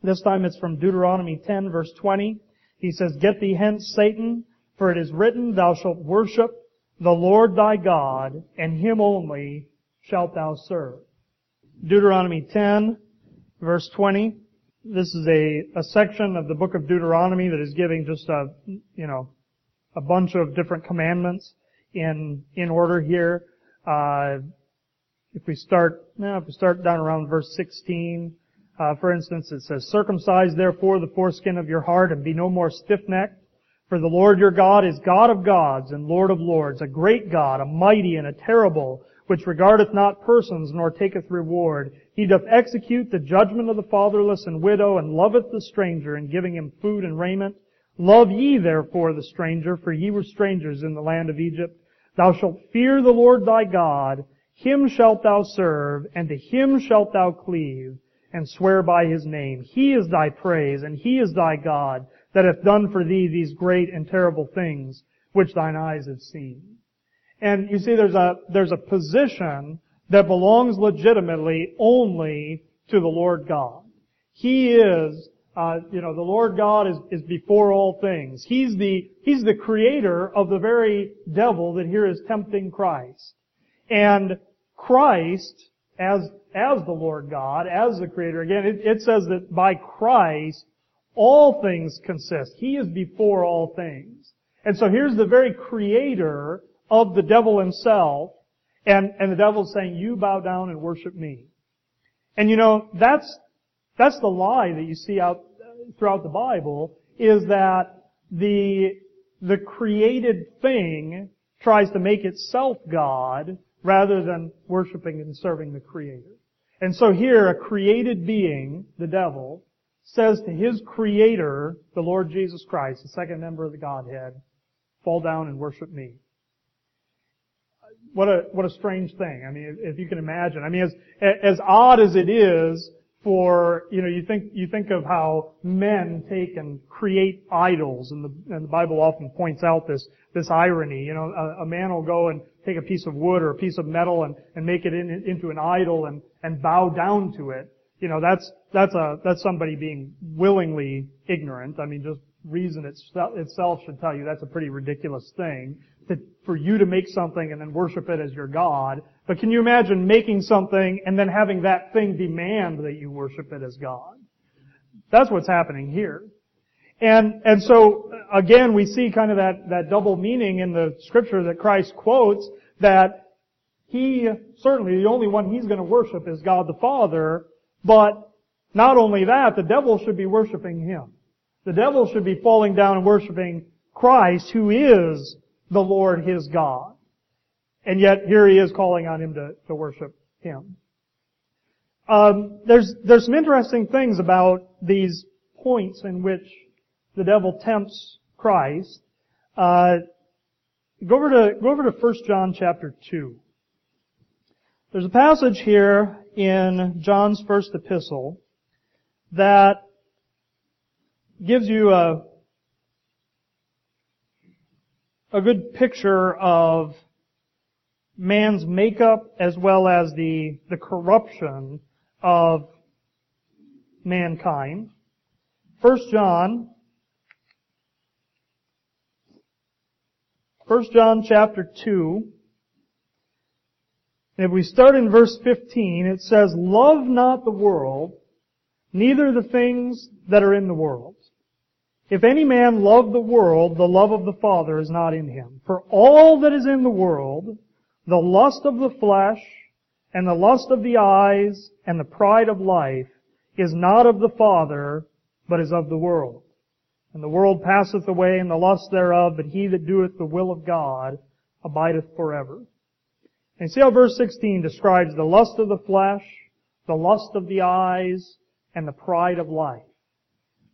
This 0.04 0.22
time 0.22 0.46
it's 0.46 0.58
from 0.58 0.80
Deuteronomy 0.80 1.42
10 1.46 1.70
verse 1.70 1.92
20. 2.00 2.40
He 2.80 2.92
says, 2.92 3.18
Get 3.20 3.40
thee 3.40 3.56
hence, 3.56 3.92
Satan, 3.96 4.46
for 4.78 4.92
it 4.92 4.98
is 4.98 5.12
written, 5.12 5.56
Thou 5.56 5.76
shalt 5.76 5.98
worship 5.98 6.52
the 7.00 7.12
Lord 7.12 7.56
thy 7.56 7.78
God, 7.78 8.44
and 8.58 8.80
him 8.80 9.02
only 9.02 9.68
shalt 10.02 10.36
thou 10.36 10.56
serve. 10.56 11.00
Deuteronomy 11.84 12.48
10 12.52 12.98
verse 13.62 13.90
20. 13.96 14.38
This 14.84 15.08
is 15.14 15.28
a, 15.28 15.80
a 15.80 15.84
section 15.84 16.36
of 16.38 16.48
the 16.48 16.56
book 16.56 16.76
of 16.76 16.88
Deuteronomy 16.88 17.50
that 17.50 17.62
is 17.62 17.74
giving 17.74 18.06
just 18.06 18.28
a, 18.30 18.48
you 18.66 19.08
know, 19.08 19.30
a 19.96 20.02
bunch 20.02 20.36
of 20.36 20.56
different 20.56 20.86
commandments 20.86 21.54
in, 21.94 22.44
in 22.56 22.70
order 22.70 23.02
here. 23.02 23.44
Uh, 23.86 24.38
if 25.34 25.46
we 25.48 25.56
start, 25.56 26.06
now 26.18 26.38
if 26.38 26.46
we 26.46 26.52
start 26.52 26.84
down 26.84 27.00
around 27.00 27.28
verse 27.28 27.54
16, 27.58 28.34
uh, 28.80 28.96
for 29.00 29.12
instance, 29.12 29.52
it 29.52 29.62
says, 29.62 29.88
Circumcise 29.90 30.56
therefore 30.56 31.00
the 31.00 31.12
foreskin 31.16 31.58
of 31.58 31.68
your 31.68 31.82
heart 31.82 32.12
and 32.12 32.24
be 32.24 32.34
no 32.34 32.50
more 32.50 32.70
stiff-necked. 32.70 33.42
For 33.90 34.00
the 34.00 34.08
Lord 34.08 34.38
your 34.38 34.52
God 34.52 34.86
is 34.86 35.00
God 35.00 35.30
of 35.30 35.46
gods 35.46 35.92
and 35.92 36.08
Lord 36.08 36.30
of 36.30 36.42
lords, 36.42 36.82
a 36.82 36.88
great 36.88 37.32
God, 37.32 37.62
a 37.62 37.66
mighty 37.66 38.18
and 38.18 38.28
a 38.28 38.34
terrible, 38.34 39.02
which 39.28 39.48
regardeth 39.48 39.94
not 39.94 40.22
persons 40.22 40.72
nor 40.74 40.92
taketh 40.92 41.32
reward. 41.32 41.94
He 42.14 42.26
doth 42.26 42.44
execute 42.50 43.10
the 43.10 43.20
judgment 43.20 43.70
of 43.70 43.78
the 43.78 43.84
fatherless 43.84 44.46
and 44.46 44.62
widow, 44.62 44.98
and 44.98 45.14
loveth 45.14 45.52
the 45.52 45.62
stranger, 45.62 46.18
in 46.18 46.30
giving 46.30 46.56
him 46.56 46.74
food 46.82 47.06
and 47.06 47.18
raiment. 47.18 47.56
Love 47.98 48.30
ye 48.30 48.58
therefore 48.58 49.14
the 49.14 49.24
stranger, 49.24 49.78
for 49.78 49.94
ye 49.94 50.12
were 50.12 50.24
strangers 50.24 50.84
in 50.84 50.94
the 50.94 51.02
land 51.02 51.30
of 51.30 51.40
Egypt. 51.40 51.74
Thou 52.18 52.34
shalt 52.34 52.60
fear 52.74 53.02
the 53.02 53.14
Lord 53.14 53.46
thy 53.46 53.64
God, 53.64 54.26
him 54.54 54.90
shalt 54.90 55.24
thou 55.24 55.44
serve, 55.44 56.08
and 56.14 56.28
to 56.28 56.36
him 56.36 56.80
shalt 56.80 57.14
thou 57.14 57.32
cleave, 57.32 57.98
and 58.34 58.50
swear 58.50 58.84
by 58.84 59.06
his 59.06 59.26
name. 59.26 59.64
He 59.64 59.94
is 59.94 60.10
thy 60.10 60.30
praise, 60.30 60.84
and 60.84 60.98
he 60.98 61.20
is 61.20 61.32
thy 61.34 61.56
God, 61.56 62.06
that 62.38 62.46
hath 62.46 62.64
done 62.64 62.92
for 62.92 63.04
thee 63.04 63.28
these 63.28 63.56
great 63.56 63.92
and 63.92 64.08
terrible 64.08 64.48
things, 64.54 65.02
which 65.32 65.56
thine 65.56 65.76
eyes 65.76 66.06
have 66.06 66.22
seen. 66.22 66.62
And 67.42 67.68
you 67.72 67.80
see 67.80 67.96
there's 67.96 68.14
a, 68.14 68.36
there's 68.54 68.72
a 68.72 68.78
position 68.78 69.80
that 70.12 70.28
belongs 70.28 70.78
legitimately 70.78 71.74
only 71.80 72.62
to 72.90 73.00
the 73.00 73.08
Lord 73.08 73.48
God. 73.48 73.82
He 74.34 74.74
is, 74.74 75.30
uh, 75.56 75.78
you 75.92 76.00
know, 76.00 76.14
the 76.14 76.22
Lord 76.22 76.58
God 76.58 76.86
is, 76.86 76.98
is 77.10 77.24
before 77.24 77.74
all 77.74 77.98
things. 78.02 78.46
He's 78.48 78.78
the, 78.78 79.10
He's 79.24 79.42
the 79.42 79.56
creator 79.56 80.32
of 80.36 80.50
the 80.50 80.60
very 80.60 81.14
devil 81.34 81.74
that 81.74 81.88
here 81.88 82.06
is 82.06 82.22
tempting 82.28 82.70
Christ. 82.70 83.34
And 83.90 84.38
Christ, 84.76 85.56
as, 85.98 86.22
as 86.54 86.86
the 86.86 86.92
Lord 86.92 87.32
God, 87.32 87.66
as 87.66 87.98
the 87.98 88.06
creator, 88.06 88.42
again, 88.42 88.68
it, 88.68 88.82
it 88.84 89.02
says 89.02 89.26
that 89.26 89.52
by 89.52 89.74
Christ, 89.74 90.66
all 91.18 91.62
things 91.62 92.00
consist. 92.06 92.54
He 92.58 92.78
is 92.78 92.88
before 92.88 93.44
all 93.44 93.74
things. 93.76 94.32
And 94.64 94.78
so 94.78 94.90
here's 94.90 95.18
the 95.18 95.26
very 95.26 95.54
creator 95.54 96.62
of 96.90 97.16
the 97.16 97.22
devil 97.22 97.60
himself 97.60 98.32
and, 98.86 99.14
and 99.20 99.32
the 99.32 99.36
devil's 99.36 99.74
saying, 99.74 99.96
you 99.96 100.16
bow 100.16 100.40
down 100.40 100.70
and 100.70 100.80
worship 100.80 101.14
me. 101.14 101.46
And 102.38 102.50
you 102.50 102.56
know, 102.56 102.88
that's, 102.94 103.38
that's 103.98 104.20
the 104.20 104.28
lie 104.28 104.72
that 104.72 104.84
you 104.84 104.96
see 104.96 105.20
out 105.20 105.44
throughout 105.98 106.24
the 106.24 106.30
Bible, 106.30 106.98
is 107.18 107.46
that 107.48 108.12
the, 108.32 108.92
the 109.42 109.58
created 109.58 110.62
thing 110.62 111.30
tries 111.62 111.90
to 111.92 112.00
make 112.00 112.24
itself 112.24 112.78
God 112.90 113.58
rather 113.84 114.24
than 114.24 114.52
worshiping 114.68 115.22
and 115.22 115.36
serving 115.36 115.74
the 115.74 115.80
Creator. 115.80 116.24
And 116.82 116.96
so 116.96 117.12
here, 117.12 117.48
a 117.50 117.56
created 117.56 118.28
being, 118.28 118.86
the 119.00 119.08
devil, 119.08 119.64
says 120.14 120.42
to 120.46 120.52
his 120.52 120.82
Creator, 120.86 121.78
the 121.96 122.02
Lord 122.02 122.32
Jesus 122.32 122.66
Christ, 122.68 123.04
the 123.04 123.10
second 123.10 123.40
member 123.40 123.66
of 123.66 123.72
the 123.72 123.78
Godhead, 123.78 124.34
fall 125.04 125.22
down 125.22 125.48
and 125.48 125.58
worship 125.58 125.92
me 125.92 126.16
what 128.14 128.28
a 128.28 128.46
what 128.52 128.66
a 128.66 128.70
strange 128.72 129.14
thing. 129.16 129.46
I 129.48 129.52
mean, 129.52 129.78
if 129.80 130.00
you 130.00 130.08
can 130.08 130.18
imagine. 130.18 130.64
I 130.64 130.70
mean, 130.70 130.82
as 130.82 130.94
as 131.44 131.60
odd 131.66 132.00
as 132.00 132.16
it 132.16 132.30
is 132.30 132.90
for 133.24 133.84
you 133.92 134.02
know, 134.02 134.08
you 134.08 134.24
think 134.24 134.46
you 134.54 134.68
think 134.68 134.90
of 134.90 135.04
how 135.04 135.52
men 135.64 136.24
take 136.28 136.58
and 136.58 136.80
create 136.90 137.44
idols, 137.52 138.12
and 138.12 138.24
the 138.24 138.56
and 138.56 138.64
the 138.64 138.70
Bible 138.70 139.00
often 139.00 139.30
points 139.30 139.64
out 139.64 139.88
this 139.88 140.08
this 140.34 140.50
irony. 140.50 141.04
You 141.04 141.14
know, 141.14 141.32
a, 141.32 141.62
a 141.62 141.66
man 141.66 141.94
will 141.94 142.02
go 142.02 142.30
and 142.30 142.42
take 142.66 142.78
a 142.78 142.82
piece 142.82 143.06
of 143.06 143.14
wood 143.14 143.44
or 143.44 143.52
a 143.52 143.56
piece 143.56 143.78
of 143.78 143.86
metal 143.86 144.24
and 144.24 144.36
and 144.56 144.66
make 144.66 144.86
it 144.86 144.94
in, 144.94 145.24
into 145.28 145.52
an 145.52 145.60
idol 145.60 146.06
and 146.06 146.22
and 146.42 146.60
bow 146.60 146.90
down 146.90 147.34
to 147.38 147.52
it. 147.52 147.72
You 148.00 148.08
know, 148.08 148.20
that's 148.22 148.52
that's 148.74 148.94
a 148.94 149.18
that's 149.24 149.42
somebody 149.42 149.76
being 149.76 150.14
willingly 150.22 151.08
ignorant. 151.28 151.80
I 151.80 151.86
mean, 151.86 152.04
just 152.04 152.20
reason 152.46 152.86
itself 152.86 153.80
should 153.86 154.00
tell 154.00 154.16
you 154.16 154.24
that's 154.24 154.44
a 154.44 154.48
pretty 154.48 154.70
ridiculous 154.70 155.32
thing 155.36 155.78
to, 156.08 156.18
for 156.46 156.56
you 156.56 156.78
to 156.78 156.86
make 156.86 157.08
something 157.08 157.52
and 157.52 157.60
then 157.60 157.74
worship 157.74 158.10
it 158.10 158.20
as 158.20 158.34
your 158.34 158.48
God. 158.48 159.02
But 159.28 159.40
can 159.40 159.52
you 159.52 159.60
imagine 159.60 160.08
making 160.08 160.42
something 160.42 161.02
and 161.06 161.18
then 161.18 161.28
having 161.28 161.64
that 161.64 161.92
thing 161.94 162.18
demand 162.18 162.80
that 162.86 162.94
you 162.94 163.12
worship 163.12 163.52
it 163.52 163.62
as 163.64 163.76
God? 163.78 164.16
That's 165.12 165.30
what's 165.30 165.48
happening 165.48 165.92
here. 165.92 166.24
And, 167.00 167.42
and 167.46 167.62
so, 167.62 168.12
again, 168.34 168.74
we 168.74 168.86
see 168.86 169.12
kind 169.12 169.30
of 169.30 169.38
that, 169.38 169.70
that 169.70 169.90
double 169.90 170.16
meaning 170.16 170.60
in 170.60 170.74
the 170.74 170.96
scripture 171.02 171.44
that 171.44 171.60
Christ 171.60 171.94
quotes 171.96 172.50
that 172.80 173.28
he, 173.86 174.28
certainly 174.58 174.98
the 174.98 175.08
only 175.08 175.28
one 175.28 175.52
he's 175.52 175.66
going 175.66 175.78
to 175.78 175.84
worship 175.84 176.28
is 176.28 176.42
God 176.42 176.68
the 176.68 176.78
Father, 176.82 177.46
but 177.88 178.34
not 178.74 178.98
only 178.98 179.26
that, 179.26 179.56
the 179.56 179.64
devil 179.64 179.98
should 179.98 180.18
be 180.18 180.26
worshiping 180.26 180.82
him. 180.82 181.14
The 181.66 181.74
devil 181.74 182.12
should 182.12 182.26
be 182.26 182.40
falling 182.44 182.76
down 182.76 182.98
and 182.98 183.06
worshiping 183.06 183.66
Christ, 183.94 184.52
who 184.52 184.70
is 184.70 185.38
the 185.72 185.80
Lord 185.80 186.26
his 186.26 186.48
God. 186.48 186.96
And 187.86 188.02
yet 188.02 188.26
here 188.28 188.48
he 188.48 188.60
is 188.60 188.72
calling 188.74 189.08
on 189.08 189.22
him 189.22 189.34
to, 189.36 189.52
to 189.68 189.76
worship 189.76 190.16
him. 190.42 190.76
Um, 192.10 192.60
there's 192.66 192.94
there's 193.04 193.26
some 193.26 193.34
interesting 193.34 193.88
things 193.88 194.20
about 194.20 194.68
these 194.82 195.26
points 195.62 196.04
in 196.04 196.22
which 196.22 196.48
the 197.16 197.24
devil 197.24 197.60
tempts 197.64 198.20
Christ. 198.38 199.02
Uh, 199.58 199.98
go 201.06 201.16
over 201.16 201.30
to 201.30 201.60
go 201.62 201.70
over 201.70 201.90
to 201.90 201.98
1 201.98 202.14
John 202.26 202.54
chapter 202.58 202.96
two. 203.10 203.40
There's 204.98 205.06
a 205.06 205.10
passage 205.10 205.60
here 205.60 206.26
in 206.36 206.96
John's 207.02 207.44
first 207.46 207.70
epistle 207.76 208.42
that 209.32 209.84
gives 211.46 211.70
you 211.70 211.92
a 211.94 212.24
a 215.32 215.40
good 215.40 215.76
picture 215.76 216.36
of 216.36 216.96
man's 218.18 218.66
makeup 218.66 219.36
as 219.40 219.56
well 219.56 219.88
as 219.88 220.14
the, 220.16 220.58
the 220.68 220.78
corruption 220.78 221.80
of 222.24 222.68
mankind. 224.04 224.90
First 225.80 226.10
John 226.10 226.72
1 230.66 230.86
John 230.92 231.24
chapter 231.24 231.72
2. 231.84 232.34
If 234.38 234.52
we 234.52 234.62
start 234.62 234.96
in 234.96 235.10
verse 235.10 235.40
15, 235.44 236.06
it 236.06 236.22
says, 236.22 236.54
Love 236.56 237.06
not 237.06 237.44
the 237.44 237.52
world, 237.52 238.14
neither 238.94 239.32
the 239.32 239.48
things 239.48 240.10
that 240.30 240.44
are 240.44 240.54
in 240.54 240.68
the 240.68 240.76
world. 240.76 241.16
If 242.10 242.24
any 242.24 242.44
man 242.44 242.84
love 242.84 243.12
the 243.12 243.20
world, 243.20 243.78
the 243.78 243.88
love 243.88 244.12
of 244.12 244.26
the 244.26 244.40
Father 244.40 244.80
is 244.80 244.92
not 244.92 245.16
in 245.16 245.28
him. 245.28 245.62
For 245.66 245.82
all 245.90 246.40
that 246.42 246.54
is 246.54 246.68
in 246.68 246.84
the 246.84 246.90
world, 246.90 247.58
the 248.06 248.16
lust 248.16 248.62
of 248.64 248.78
the 248.78 248.92
flesh, 249.00 249.42
and 250.14 250.28
the 250.28 250.36
lust 250.36 250.68
of 250.70 250.84
the 250.84 250.98
eyes, 250.98 251.72
and 251.86 252.00
the 252.00 252.06
pride 252.06 252.48
of 252.48 252.62
life, 252.62 253.10
is 253.58 253.74
not 253.74 254.06
of 254.06 254.20
the 254.20 254.30
Father, 254.38 255.06
but 255.50 255.60
is 255.60 255.74
of 255.74 255.90
the 255.90 255.98
world. 255.98 256.44
And 257.14 257.24
the 257.24 257.28
world 257.28 257.64
passeth 257.64 258.08
away, 258.08 258.38
and 258.38 258.52
the 258.52 258.56
lust 258.56 258.90
thereof, 258.92 259.34
but 259.36 259.48
he 259.48 259.66
that 259.68 259.88
doeth 259.88 260.18
the 260.18 260.26
will 260.26 260.52
of 260.52 260.64
God 260.64 261.18
abideth 261.64 262.16
forever. 262.16 262.62
And 263.60 263.72
see 263.72 263.82
how 263.82 263.92
verse 263.92 264.16
16 264.18 264.62
describes 264.62 265.16
the 265.16 265.24
lust 265.24 265.58
of 265.58 265.68
the 265.68 265.80
flesh, 265.80 266.24
the 266.86 266.96
lust 266.96 267.32
of 267.34 267.48
the 267.48 267.62
eyes, 267.62 268.38
and 268.76 268.88
the 268.88 268.92
pride 268.92 269.40
of 269.40 269.50
life. 269.50 269.82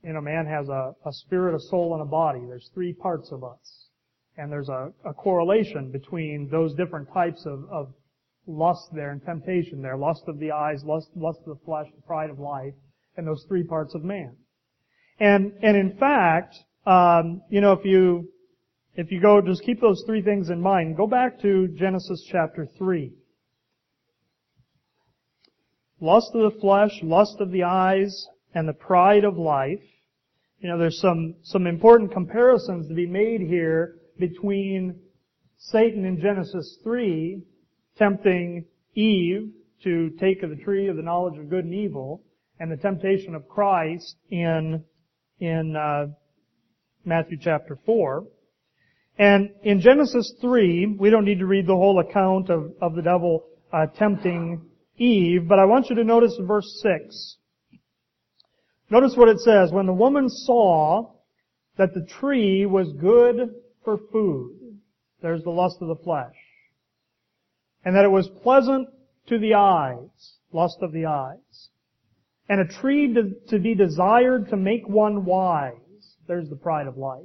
You 0.04 0.14
know, 0.14 0.22
man 0.22 0.46
has 0.46 0.68
a, 0.68 0.94
a 1.06 1.14
spirit, 1.14 1.56
a 1.56 1.60
soul, 1.60 1.94
and 1.94 2.02
a 2.02 2.06
body. 2.06 2.42
There's 2.46 2.70
three 2.74 2.92
parts 2.92 3.32
of 3.32 3.44
us. 3.44 3.88
And 4.38 4.52
there's 4.52 4.68
a, 4.68 4.92
a 5.06 5.14
correlation 5.14 5.92
between 5.92 6.50
those 6.50 6.74
different 6.74 7.08
types 7.14 7.46
of, 7.46 7.64
of 7.72 7.94
lust 8.46 8.90
there 8.94 9.12
and 9.12 9.24
temptation 9.24 9.82
there. 9.82 9.96
Lust 9.96 10.24
of 10.28 10.40
the 10.40 10.52
eyes, 10.52 10.84
lust, 10.84 11.10
lust 11.16 11.40
of 11.46 11.58
the 11.58 11.66
flesh, 11.66 11.88
the 11.96 12.02
pride 12.02 12.30
of 12.30 12.40
life, 12.40 12.74
and 13.16 13.26
those 13.26 13.46
three 13.48 13.64
parts 13.64 13.96
of 13.96 14.04
man. 14.04 14.36
And, 15.20 15.54
and 15.62 15.78
in 15.78 15.96
fact, 15.98 16.56
um, 16.86 17.44
you 17.50 17.62
know, 17.62 17.72
if 17.74 17.86
you, 17.86 18.30
if 18.96 19.12
you 19.12 19.20
go, 19.20 19.42
just 19.42 19.64
keep 19.64 19.82
those 19.82 20.04
three 20.06 20.22
things 20.22 20.50
in 20.50 20.62
mind. 20.62 20.98
Go 20.98 21.08
back 21.08 21.42
to 21.42 21.68
Genesis 21.70 22.24
chapter 22.32 22.68
3. 22.78 23.12
Lust 26.00 26.32
of 26.34 26.54
the 26.54 26.60
flesh, 26.60 26.92
lust 27.02 27.38
of 27.40 27.52
the 27.52 27.64
eyes, 27.64 28.28
and 28.54 28.68
the 28.68 28.74
pride 28.74 29.24
of 29.24 29.38
life. 29.38 29.82
You 30.60 30.70
know, 30.70 30.78
there's 30.78 31.00
some, 31.00 31.36
some 31.44 31.66
important 31.66 32.12
comparisons 32.12 32.88
to 32.88 32.94
be 32.94 33.08
made 33.08 33.42
here 33.42 33.96
between 34.20 35.00
Satan 35.58 36.06
in 36.06 36.22
Genesis 36.22 36.78
3 36.84 37.42
tempting 37.98 38.66
Eve 38.96 39.52
to 39.84 40.10
take 40.20 40.44
of 40.44 40.50
the 40.50 40.56
tree 40.56 40.88
of 40.88 40.96
the 40.96 41.02
knowledge 41.02 41.38
of 41.40 41.50
good 41.50 41.66
and 41.66 41.74
evil 41.74 42.24
and 42.60 42.72
the 42.72 42.78
temptation 42.78 43.36
of 43.36 43.48
Christ 43.48 44.16
in, 44.30 44.84
in, 45.40 45.76
uh, 45.76 46.08
Matthew 47.06 47.38
chapter 47.42 47.78
4. 47.86 48.24
And 49.18 49.52
in 49.64 49.80
Genesis 49.80 50.34
3, 50.42 50.98
we 51.00 51.10
don't 51.10 51.26
need 51.26 51.40
to 51.40 51.46
read 51.46 51.68
the 51.68 51.76
whole 51.76 52.00
account 52.00 52.50
of, 52.50 52.74
of 52.82 52.96
the 52.96 53.02
devil 53.02 53.46
uh, 53.72 53.86
tempting 53.88 54.62
Eve, 54.98 55.48
but 55.48 55.60
I 55.60 55.66
want 55.66 55.90
you 55.90 55.96
to 55.96 56.04
notice 56.04 56.38
verse 56.40 56.80
6. 56.82 57.38
Notice 58.90 59.16
what 59.16 59.30
it 59.30 59.40
says. 59.40 59.72
When 59.72 59.88
the 59.88 59.94
woman 59.94 60.30
saw 60.30 61.14
that 61.78 61.94
the 61.94 62.06
tree 62.06 62.66
was 62.66 62.94
good 62.94 63.56
for 63.84 63.98
food, 64.12 64.80
there's 65.22 65.44
the 65.44 65.50
lust 65.50 65.78
of 65.82 65.88
the 65.88 66.04
flesh, 66.04 66.36
and 67.84 67.96
that 67.96 68.06
it 68.06 68.12
was 68.12 68.30
pleasant 68.44 68.88
to 69.28 69.40
the 69.40 69.56
eyes, 69.56 70.38
lust 70.52 70.78
of 70.82 70.92
the 70.92 71.06
eyes, 71.06 71.70
and 72.50 72.60
a 72.60 72.68
tree 72.82 73.14
to, 73.14 73.32
to 73.50 73.58
be 73.58 73.74
desired 73.74 74.50
to 74.50 74.58
make 74.58 74.88
one 74.88 75.26
wise, 75.26 75.74
there's 76.28 76.50
the 76.50 76.56
pride 76.56 76.88
of 76.88 76.98
life. 76.98 77.24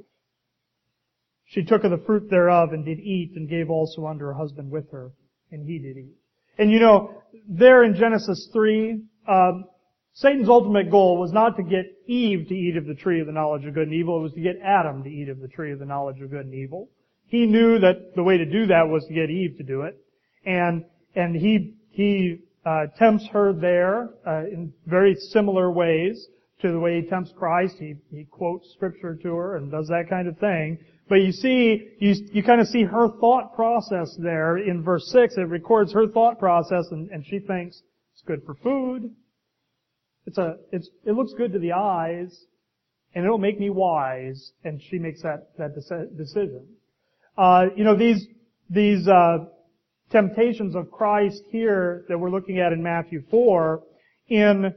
She 1.49 1.64
took 1.64 1.85
of 1.85 1.90
the 1.90 1.99
fruit 1.99 2.28
thereof 2.31 2.73
and 2.73 2.85
did 2.85 2.99
eat 2.99 3.33
and 3.37 3.49
gave 3.49 3.71
also 3.71 4.07
unto 4.07 4.25
her 4.25 4.35
husband 4.35 4.71
with 4.71 4.90
her, 4.93 5.12
and 5.50 5.67
he 5.67 5.78
did 5.78 5.97
eat. 5.97 6.17
And 6.59 6.71
you 6.71 6.78
know, 6.78 7.23
there 7.49 7.85
in 7.85 7.95
Genesis 7.95 8.50
3, 8.52 9.00
um, 9.26 9.64
Satan's 10.12 10.49
ultimate 10.49 10.90
goal 10.90 11.19
was 11.19 11.33
not 11.33 11.57
to 11.57 11.62
get 11.62 11.87
Eve 12.07 12.49
to 12.49 12.55
eat 12.55 12.76
of 12.76 12.87
the 12.87 12.95
tree 12.95 13.21
of 13.21 13.26
the 13.26 13.33
knowledge 13.33 13.64
of 13.64 13.73
good 13.75 13.88
and 13.88 13.95
evil, 13.95 14.19
it 14.19 14.23
was 14.23 14.33
to 14.35 14.40
get 14.40 14.59
Adam 14.62 15.02
to 15.05 15.09
eat 15.09 15.28
of 15.28 15.40
the 15.40 15.49
tree 15.49 15.73
of 15.73 15.78
the 15.78 15.87
knowledge 15.87 16.21
of 16.21 16.31
good 16.31 16.45
and 16.45 16.55
evil. 16.55 16.90
He 17.28 17.47
knew 17.47 17.78
that 17.78 18.14
the 18.14 18.23
way 18.23 18.37
to 18.37 18.45
do 18.45 18.67
that 18.67 18.88
was 18.88 19.07
to 19.07 19.14
get 19.14 19.31
Eve 19.31 19.57
to 19.59 19.62
do 19.62 19.83
it. 19.83 19.97
And, 20.45 20.85
and 21.14 21.35
he, 21.35 21.75
he, 21.90 22.40
uh, 22.67 22.87
tempts 22.99 23.26
her 23.28 23.52
there, 23.52 24.11
uh, 24.26 24.45
in 24.45 24.73
very 24.87 25.14
similar 25.14 25.71
ways 25.71 26.26
to 26.61 26.73
the 26.73 26.78
way 26.78 27.00
he 27.00 27.09
tempts 27.09 27.33
Christ. 27.37 27.76
He, 27.78 27.95
he 28.11 28.25
quotes 28.25 28.71
scripture 28.73 29.14
to 29.23 29.35
her 29.35 29.57
and 29.57 29.71
does 29.71 29.88
that 29.88 30.09
kind 30.11 30.28
of 30.28 30.38
thing. 30.38 30.78
But 31.09 31.17
you 31.17 31.33
see, 31.33 31.95
you, 31.99 32.15
you 32.33 32.43
kind 32.43 32.61
of 32.61 32.69
see 32.69 32.83
her 32.83 33.09
thought 33.19 33.55
process 33.55 34.15
there 34.19 34.59
in 34.59 34.83
verse 34.83 35.09
6. 35.11 35.37
It 35.37 35.49
records 35.49 35.93
her 35.93 36.07
thought 36.07 36.38
process 36.38 36.87
and, 36.91 37.11
and 37.11 37.25
she 37.25 37.38
thinks 37.38 37.83
it's 38.12 38.23
good 38.27 38.43
for 38.45 38.55
food. 38.57 39.11
It's 40.27 40.38
a, 40.38 40.57
it's, 40.71 40.88
it 41.05 41.12
looks 41.12 41.33
good 41.33 41.53
to 41.53 41.59
the 41.59 41.73
eyes 41.73 42.38
and 43.15 43.25
it'll 43.25 43.38
make 43.38 43.59
me 43.59 43.71
wise. 43.71 44.53
And 44.65 44.83
she 44.91 44.99
makes 44.99 45.23
that, 45.23 45.49
that 45.57 45.75
decision. 45.75 46.67
Uh, 47.37 47.67
you 47.75 47.85
know, 47.85 47.97
these, 47.97 48.27
these, 48.69 49.09
uh, 49.09 49.47
temptations 50.11 50.75
of 50.75 50.91
Christ 50.91 51.43
here 51.50 52.05
that 52.09 52.19
we're 52.19 52.31
looking 52.31 52.59
at 52.61 52.73
in 52.73 52.83
Matthew 52.83 53.23
4, 53.31 53.83
in, 54.29 54.75